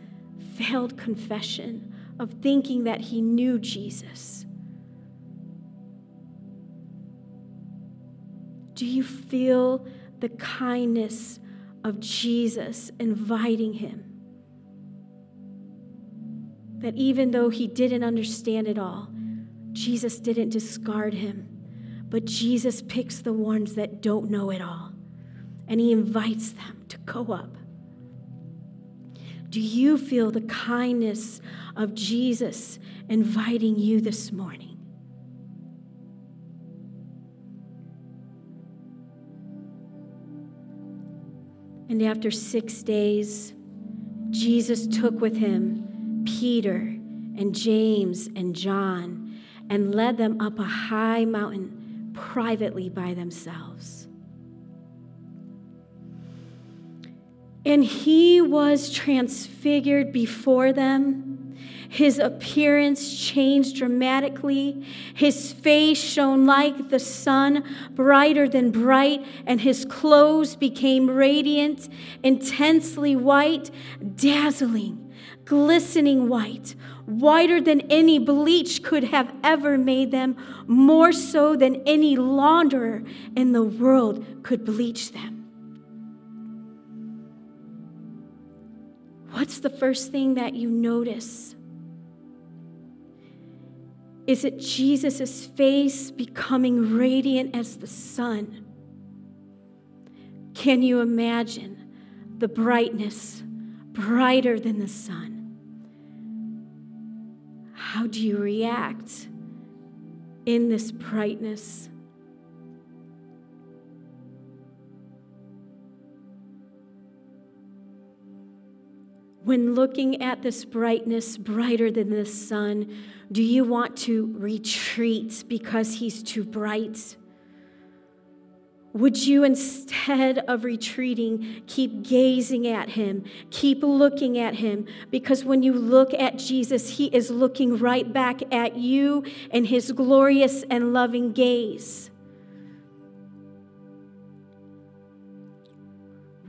failed 0.57 0.99
confession 0.99 1.95
of 2.19 2.33
thinking 2.43 2.83
that 2.83 3.01
he 3.01 3.21
knew 3.21 3.61
Jesus? 3.61 4.46
Do 8.77 8.87
you 8.87 9.03
feel 9.03 9.85
the 10.21 10.29
kindness 10.29 11.41
of 11.83 12.01
Jesus 12.01 12.91
inviting 13.01 13.75
him? 13.75 14.05
That 16.79 16.95
even 16.95 17.33
though 17.33 17.49
he 17.49 17.67
didn't 17.67 18.05
understand 18.05 18.69
it 18.69 18.79
all, 18.79 19.09
Jesus 19.73 20.21
didn't 20.21 20.51
discard 20.51 21.15
him 21.15 21.57
but 22.09 22.25
Jesus 22.25 22.83
picks 22.83 23.21
the 23.21 23.33
ones 23.33 23.75
that 23.75 24.01
don't 24.01 24.31
know 24.31 24.51
it 24.51 24.63
all 24.63 24.93
and 25.69 25.81
he 25.81 25.93
invites 25.93 26.53
them 26.53 26.85
to 26.89 26.99
go 26.99 27.33
up. 27.33 27.57
Do 29.49 29.61
you 29.61 29.99
feel 29.99 30.31
the 30.31 30.43
kindness 30.43 31.41
of 31.75 31.95
Jesus 31.95 32.79
inviting 33.09 33.77
you 33.77 34.01
this 34.01 34.31
morning? 34.31 34.76
And 41.97 42.05
after 42.05 42.31
six 42.31 42.83
days, 42.83 43.55
Jesus 44.29 44.87
took 44.87 45.19
with 45.19 45.39
him 45.39 46.25
Peter 46.27 46.77
and 46.77 47.55
James 47.55 48.27
and 48.37 48.55
John 48.55 49.35
and 49.71 49.95
led 49.95 50.19
them 50.19 50.39
up 50.39 50.59
a 50.59 50.65
high 50.65 51.25
mountain 51.25 52.11
privately 52.13 52.91
by 52.91 53.15
themselves. 53.15 54.09
And 57.65 57.83
he 57.83 58.43
was 58.43 58.93
transfigured 58.93 60.13
before 60.13 60.75
them. 60.75 61.26
His 61.97 62.19
appearance 62.19 63.19
changed 63.19 63.77
dramatically. 63.77 64.85
His 65.15 65.55
face 65.55 65.97
shone 65.97 66.45
like 66.45 66.91
the 66.91 66.99
sun, 66.99 67.65
brighter 67.93 68.47
than 68.47 68.71
bright, 68.71 69.25
and 69.47 69.63
his 69.63 69.87
clothes 69.87 70.57
became 70.57 71.09
radiant, 71.09 71.89
intensely 72.23 73.17
white, 73.17 73.71
dazzling. 74.15 75.11
glistening 75.47 76.29
white, 76.29 76.75
whiter 77.07 77.61
than 77.61 77.81
any 77.83 78.19
bleach 78.19 78.83
could 78.83 79.05
have 79.05 79.33
ever 79.43 79.79
made 79.79 80.11
them, 80.11 80.37
more 80.67 81.13
so 81.13 81.57
than 81.57 81.77
any 81.87 82.17
launderer 82.17 83.07
in 83.35 83.53
the 83.53 83.63
world 83.63 84.43
could 84.43 84.65
bleach 84.65 85.13
them. 85.13 85.33
What's 89.31 89.61
the 89.61 89.71
first 89.71 90.11
thing 90.11 90.35
that 90.35 90.55
you 90.55 90.69
notice? 90.69 91.56
Is 94.27 94.45
it 94.45 94.59
Jesus' 94.59 95.47
face 95.47 96.11
becoming 96.11 96.97
radiant 96.97 97.55
as 97.55 97.77
the 97.77 97.87
sun? 97.87 98.67
Can 100.55 100.83
you 100.83 101.01
imagine 101.01 101.95
the 102.39 102.49
brightness, 102.49 103.43
brighter 103.93 104.59
than 104.59 104.81
the 104.81 104.89
sun? 104.89 105.33
How 107.75 108.07
do 108.07 108.21
you 108.21 108.39
react 108.39 109.29
in 110.45 110.69
this 110.69 110.91
brightness? 110.91 111.89
When 119.47 119.77
looking 119.77 120.23
at 120.23 120.43
this 120.43 120.65
brightness, 120.65 121.37
brighter 121.37 121.89
than 121.89 122.11
the 122.11 122.27
sun, 122.27 122.93
do 123.31 123.45
you 123.45 123.63
want 123.63 123.97
to 123.99 124.35
retreat 124.37 125.45
because 125.47 125.95
he's 125.95 126.21
too 126.25 126.43
bright? 126.43 127.17
Would 128.93 129.25
you, 129.25 129.45
instead 129.45 130.39
of 130.49 130.65
retreating, 130.65 131.63
keep 131.69 132.03
gazing 132.03 132.67
at 132.67 132.89
him, 132.89 133.23
keep 133.53 133.85
looking 133.85 134.37
at 134.37 134.57
him? 134.57 134.85
Because 135.13 135.45
when 135.45 135.63
you 135.63 135.75
look 135.75 136.13
at 136.13 136.39
Jesus, 136.39 136.97
he 136.97 137.07
is 137.15 137.31
looking 137.31 137.79
right 137.79 138.13
back 138.13 138.53
at 138.53 138.75
you 138.75 139.23
in 139.53 139.67
his 139.67 139.93
glorious 139.93 140.65
and 140.69 140.93
loving 140.93 141.31
gaze. 141.31 142.11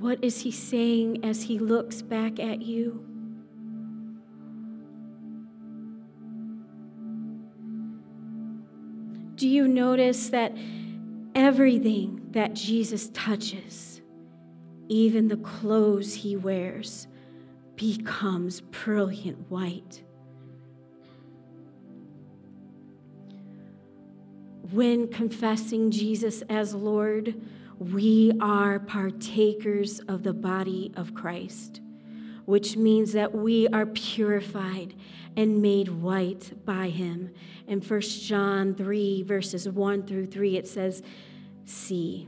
What 0.08 0.24
is 0.24 0.40
he 0.40 0.52
saying 0.52 1.26
as 1.26 1.44
he 1.44 1.60
looks 1.60 2.02
back 2.02 2.40
at 2.40 2.62
you? 2.62 3.04
Do 9.36 9.50
you 9.50 9.68
notice 9.68 10.30
that 10.30 10.56
everything 11.36 12.22
that 12.32 12.54
Jesus 12.54 13.10
touches, 13.14 14.00
even 14.88 15.28
the 15.28 15.36
clothes 15.36 16.14
he 16.14 16.38
wears, 16.38 17.10
becomes 17.76 18.62
brilliant 18.62 19.52
white. 19.52 20.06
When 24.72 25.10
confessing 25.10 25.92
Jesus 25.92 26.44
as 26.44 26.74
Lord, 26.74 27.36
we 27.80 28.34
are 28.42 28.80
partakers 28.80 30.00
of 30.02 30.24
the 30.24 30.34
body 30.34 30.92
of 30.96 31.14
Christ, 31.14 31.82
which 32.46 32.76
means 32.76 33.14
that 33.14 33.36
we 33.36 33.68
are 33.68 33.86
purified 33.86 34.96
and 35.36 35.62
made 35.62 35.90
white 35.90 36.66
by 36.66 36.90
him. 36.90 37.32
In 37.68 37.80
1 37.82 38.02
John 38.02 38.74
3, 38.74 39.24
verses 39.24 39.70
1 39.70 40.08
through 40.08 40.26
3, 40.26 40.58
it 40.58 40.68
says, 40.68 41.04
see 41.66 42.28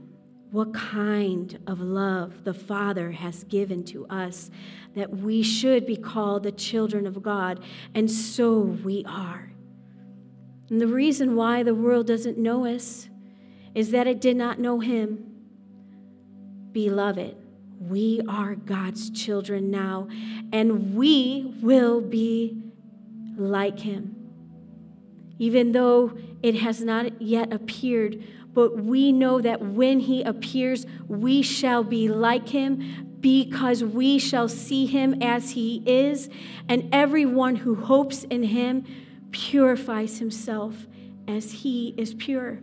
what 0.51 0.73
kind 0.73 1.59
of 1.67 1.79
love 1.79 2.43
the 2.43 2.53
Father 2.53 3.11
has 3.11 3.43
given 3.45 3.83
to 3.85 4.05
us 4.07 4.49
that 4.95 5.09
we 5.11 5.43
should 5.43 5.85
be 5.85 5.95
called 5.95 6.43
the 6.43 6.51
children 6.51 7.05
of 7.05 7.21
God, 7.21 7.63
and 7.93 8.09
so 8.09 8.59
we 8.59 9.05
are. 9.07 9.51
And 10.69 10.81
the 10.81 10.87
reason 10.87 11.35
why 11.35 11.63
the 11.63 11.75
world 11.75 12.07
doesn't 12.07 12.37
know 12.37 12.65
us 12.65 13.09
is 13.75 13.91
that 13.91 14.07
it 14.07 14.19
did 14.19 14.35
not 14.35 14.59
know 14.59 14.79
Him. 14.79 15.28
Beloved, 16.71 17.35
we 17.79 18.21
are 18.27 18.55
God's 18.55 19.09
children 19.09 19.71
now, 19.71 20.07
and 20.51 20.95
we 20.95 21.55
will 21.61 22.01
be 22.01 22.61
like 23.37 23.79
Him. 23.79 24.15
Even 25.37 25.71
though 25.71 26.17
it 26.43 26.55
has 26.55 26.81
not 26.81 27.21
yet 27.21 27.51
appeared, 27.53 28.23
but 28.53 28.77
we 28.77 29.11
know 29.11 29.39
that 29.41 29.61
when 29.61 30.01
he 30.01 30.23
appears, 30.23 30.85
we 31.07 31.41
shall 31.41 31.83
be 31.83 32.07
like 32.07 32.49
him 32.49 33.17
because 33.19 33.83
we 33.83 34.17
shall 34.17 34.47
see 34.47 34.85
him 34.85 35.21
as 35.21 35.51
he 35.51 35.83
is, 35.85 36.29
and 36.67 36.89
everyone 36.91 37.57
who 37.57 37.75
hopes 37.75 38.23
in 38.25 38.43
him 38.43 38.85
purifies 39.31 40.19
himself 40.19 40.87
as 41.27 41.51
he 41.51 41.93
is 41.97 42.13
pure. 42.13 42.59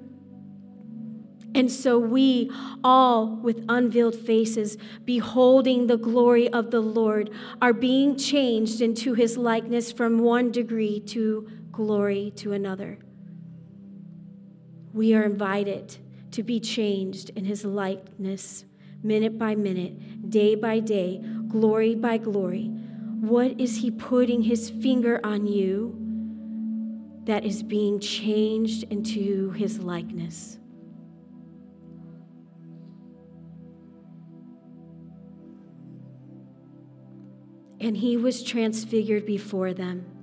And 1.56 1.72
so 1.72 1.98
we, 1.98 2.52
all 2.84 3.26
with 3.42 3.64
unveiled 3.68 4.14
faces, 4.14 4.76
beholding 5.04 5.88
the 5.88 5.96
glory 5.96 6.48
of 6.48 6.70
the 6.70 6.80
Lord, 6.80 7.30
are 7.60 7.72
being 7.72 8.16
changed 8.16 8.80
into 8.80 9.14
his 9.14 9.36
likeness 9.36 9.90
from 9.90 10.20
one 10.20 10.52
degree 10.52 11.00
to 11.00 11.48
glory 11.72 12.32
to 12.36 12.52
another 12.52 12.98
we 14.96 15.12
are 15.12 15.24
invited 15.24 15.98
to 16.30 16.42
be 16.42 16.58
changed 16.58 17.30
in 17.36 17.44
his 17.44 17.66
likeness 17.66 18.64
minute 19.02 19.38
by 19.38 19.54
minute, 19.54 20.30
day 20.30 20.54
by 20.54 20.80
day, 20.80 21.22
glory 21.48 21.94
by 21.94 22.16
glory. 22.16 22.68
What 23.20 23.60
is 23.60 23.76
he 23.82 23.90
putting 23.90 24.42
his 24.42 24.70
finger 24.70 25.20
on 25.22 25.46
you 25.46 25.94
that 27.24 27.44
is 27.44 27.62
being 27.62 28.00
changed 28.00 28.84
into 28.84 29.50
his 29.50 29.80
likeness? 29.80 30.55
And 37.80 37.96
he 37.96 38.16
was 38.16 38.42
transfigured 38.42 39.26
before 39.26 39.74
them 39.74 40.16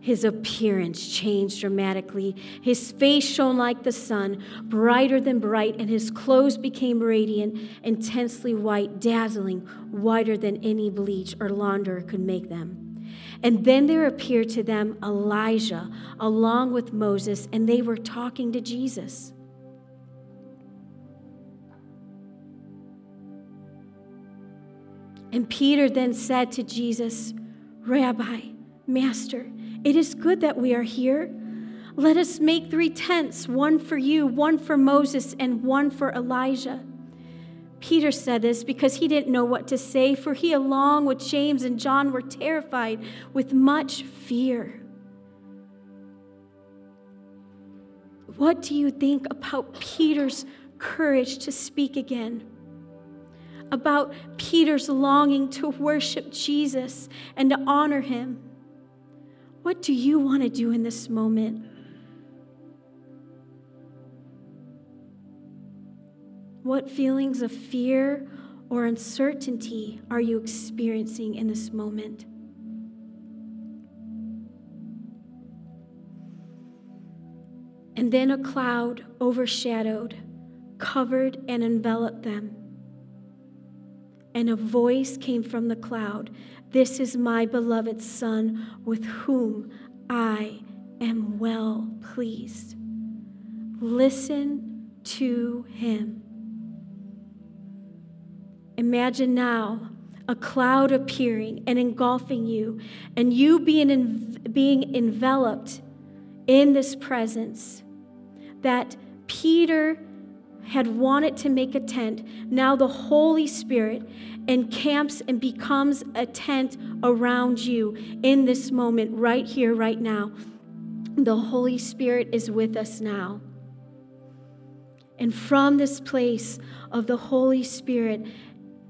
his 0.00 0.24
appearance 0.24 1.08
changed 1.08 1.60
dramatically. 1.60 2.34
His 2.62 2.92
face 2.92 3.24
shone 3.24 3.56
like 3.56 3.82
the 3.82 3.92
sun, 3.92 4.42
brighter 4.62 5.20
than 5.20 5.38
bright, 5.38 5.76
and 5.78 5.90
his 5.90 6.10
clothes 6.10 6.56
became 6.56 7.00
radiant, 7.00 7.58
intensely 7.82 8.54
white, 8.54 9.00
dazzling, 9.00 9.60
whiter 9.90 10.38
than 10.38 10.64
any 10.64 10.88
bleach 10.88 11.34
or 11.40 11.50
launderer 11.50 12.06
could 12.06 12.20
make 12.20 12.48
them. 12.48 13.04
And 13.42 13.64
then 13.64 13.86
there 13.86 14.06
appeared 14.06 14.48
to 14.50 14.62
them 14.62 14.96
Elijah 15.02 15.90
along 16.18 16.72
with 16.72 16.92
Moses, 16.92 17.48
and 17.52 17.68
they 17.68 17.82
were 17.82 17.96
talking 17.96 18.52
to 18.52 18.60
Jesus. 18.60 19.32
And 25.32 25.48
Peter 25.48 25.90
then 25.90 26.14
said 26.14 26.52
to 26.52 26.62
Jesus, 26.62 27.34
Rabbi, 27.80 28.40
Master, 28.86 29.50
it 29.84 29.94
is 29.94 30.14
good 30.14 30.40
that 30.40 30.56
we 30.56 30.74
are 30.74 30.82
here. 30.82 31.34
Let 31.96 32.16
us 32.16 32.40
make 32.40 32.70
three 32.70 32.90
tents 32.90 33.48
one 33.48 33.78
for 33.78 33.96
you, 33.96 34.26
one 34.26 34.58
for 34.58 34.76
Moses, 34.76 35.34
and 35.38 35.62
one 35.62 35.90
for 35.90 36.12
Elijah. 36.12 36.84
Peter 37.80 38.10
said 38.10 38.42
this 38.42 38.64
because 38.64 38.96
he 38.96 39.08
didn't 39.08 39.30
know 39.30 39.44
what 39.44 39.68
to 39.68 39.78
say, 39.78 40.14
for 40.14 40.34
he, 40.34 40.52
along 40.52 41.06
with 41.06 41.20
James 41.20 41.62
and 41.62 41.78
John, 41.78 42.12
were 42.12 42.22
terrified 42.22 43.00
with 43.32 43.52
much 43.52 44.02
fear. 44.02 44.80
What 48.36 48.62
do 48.62 48.74
you 48.74 48.90
think 48.90 49.26
about 49.30 49.78
Peter's 49.80 50.44
courage 50.78 51.38
to 51.38 51.52
speak 51.52 51.96
again? 51.96 52.44
About 53.70 54.12
Peter's 54.36 54.88
longing 54.88 55.50
to 55.50 55.68
worship 55.68 56.32
Jesus 56.32 57.08
and 57.36 57.50
to 57.50 57.58
honor 57.66 58.00
him? 58.00 58.42
What 59.62 59.82
do 59.82 59.92
you 59.92 60.18
want 60.18 60.42
to 60.42 60.48
do 60.48 60.70
in 60.70 60.82
this 60.82 61.08
moment? 61.08 61.66
What 66.62 66.90
feelings 66.90 67.42
of 67.42 67.52
fear 67.52 68.26
or 68.70 68.84
uncertainty 68.84 70.00
are 70.10 70.20
you 70.20 70.38
experiencing 70.38 71.34
in 71.34 71.46
this 71.46 71.72
moment? 71.72 72.24
And 77.96 78.12
then 78.12 78.30
a 78.30 78.38
cloud 78.38 79.04
overshadowed, 79.20 80.16
covered, 80.78 81.42
and 81.48 81.64
enveloped 81.64 82.22
them. 82.22 82.67
And 84.38 84.48
a 84.48 84.54
voice 84.54 85.16
came 85.16 85.42
from 85.42 85.66
the 85.66 85.74
cloud 85.74 86.30
this 86.70 87.00
is 87.00 87.16
my 87.16 87.44
beloved 87.44 88.00
Son, 88.00 88.78
with 88.84 89.04
whom 89.04 89.72
I 90.08 90.60
am 91.00 91.40
well 91.40 91.90
pleased. 92.14 92.76
Listen 93.80 94.92
to 95.02 95.66
him. 95.70 96.22
Imagine 98.76 99.34
now 99.34 99.90
a 100.28 100.36
cloud 100.36 100.92
appearing 100.92 101.64
and 101.66 101.76
engulfing 101.76 102.46
you, 102.46 102.78
and 103.16 103.32
you 103.32 103.58
being, 103.58 103.90
en- 103.90 104.38
being 104.52 104.94
enveloped 104.94 105.82
in 106.46 106.74
this 106.74 106.94
presence. 106.94 107.82
That 108.60 108.94
Peter 109.26 109.98
had 110.68 110.86
wanted 110.86 111.36
to 111.38 111.48
make 111.48 111.74
a 111.74 111.80
tent. 111.80 112.26
Now 112.50 112.76
the 112.76 112.88
Holy 112.88 113.46
Spirit 113.46 114.08
encamps 114.46 115.22
and 115.26 115.40
becomes 115.40 116.04
a 116.14 116.26
tent 116.26 116.76
around 117.02 117.58
you 117.60 117.96
in 118.22 118.44
this 118.44 118.70
moment, 118.70 119.10
right 119.12 119.46
here, 119.46 119.74
right 119.74 120.00
now. 120.00 120.32
The 121.16 121.36
Holy 121.36 121.78
Spirit 121.78 122.28
is 122.32 122.50
with 122.50 122.76
us 122.76 123.00
now. 123.00 123.40
And 125.18 125.34
from 125.34 125.78
this 125.78 126.00
place 126.00 126.58
of 126.92 127.06
the 127.06 127.16
Holy 127.16 127.62
Spirit 127.62 128.26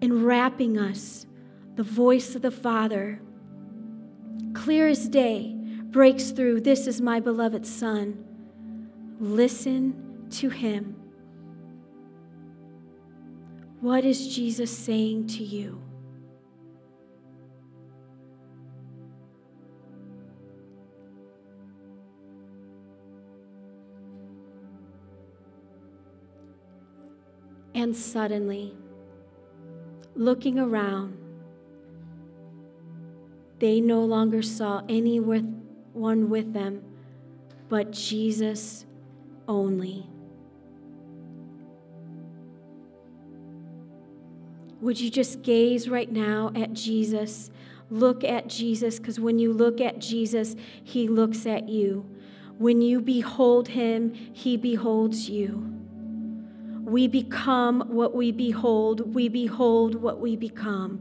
enwrapping 0.02 0.76
us, 0.76 1.26
the 1.76 1.82
voice 1.82 2.34
of 2.34 2.42
the 2.42 2.50
Father, 2.50 3.20
clear 4.52 4.88
as 4.88 5.08
day, 5.08 5.54
breaks 5.84 6.32
through 6.32 6.60
This 6.60 6.86
is 6.86 7.00
my 7.00 7.18
beloved 7.18 7.64
Son. 7.66 8.24
Listen 9.20 10.26
to 10.30 10.50
him. 10.50 10.97
What 13.80 14.04
is 14.04 14.34
Jesus 14.34 14.76
saying 14.76 15.28
to 15.28 15.44
you? 15.44 15.80
And 27.74 27.94
suddenly, 27.94 28.76
looking 30.14 30.58
around, 30.58 31.16
they 33.60 33.80
no 33.80 34.00
longer 34.00 34.42
saw 34.42 34.82
anyone 34.88 35.62
with 35.94 36.52
them 36.52 36.82
but 37.68 37.92
Jesus 37.92 38.86
only. 39.46 40.06
Would 44.80 45.00
you 45.00 45.10
just 45.10 45.42
gaze 45.42 45.88
right 45.88 46.10
now 46.10 46.52
at 46.54 46.72
Jesus? 46.72 47.50
Look 47.90 48.22
at 48.22 48.48
Jesus, 48.48 48.98
because 48.98 49.18
when 49.18 49.38
you 49.38 49.52
look 49.52 49.80
at 49.80 49.98
Jesus, 49.98 50.54
he 50.84 51.08
looks 51.08 51.46
at 51.46 51.68
you. 51.68 52.04
When 52.58 52.80
you 52.82 53.00
behold 53.00 53.68
him, 53.68 54.12
he 54.12 54.56
beholds 54.56 55.28
you. 55.28 55.74
We 56.84 57.06
become 57.06 57.80
what 57.88 58.14
we 58.14 58.32
behold, 58.32 59.14
we 59.14 59.28
behold 59.28 59.94
what 59.96 60.20
we 60.20 60.36
become. 60.36 61.00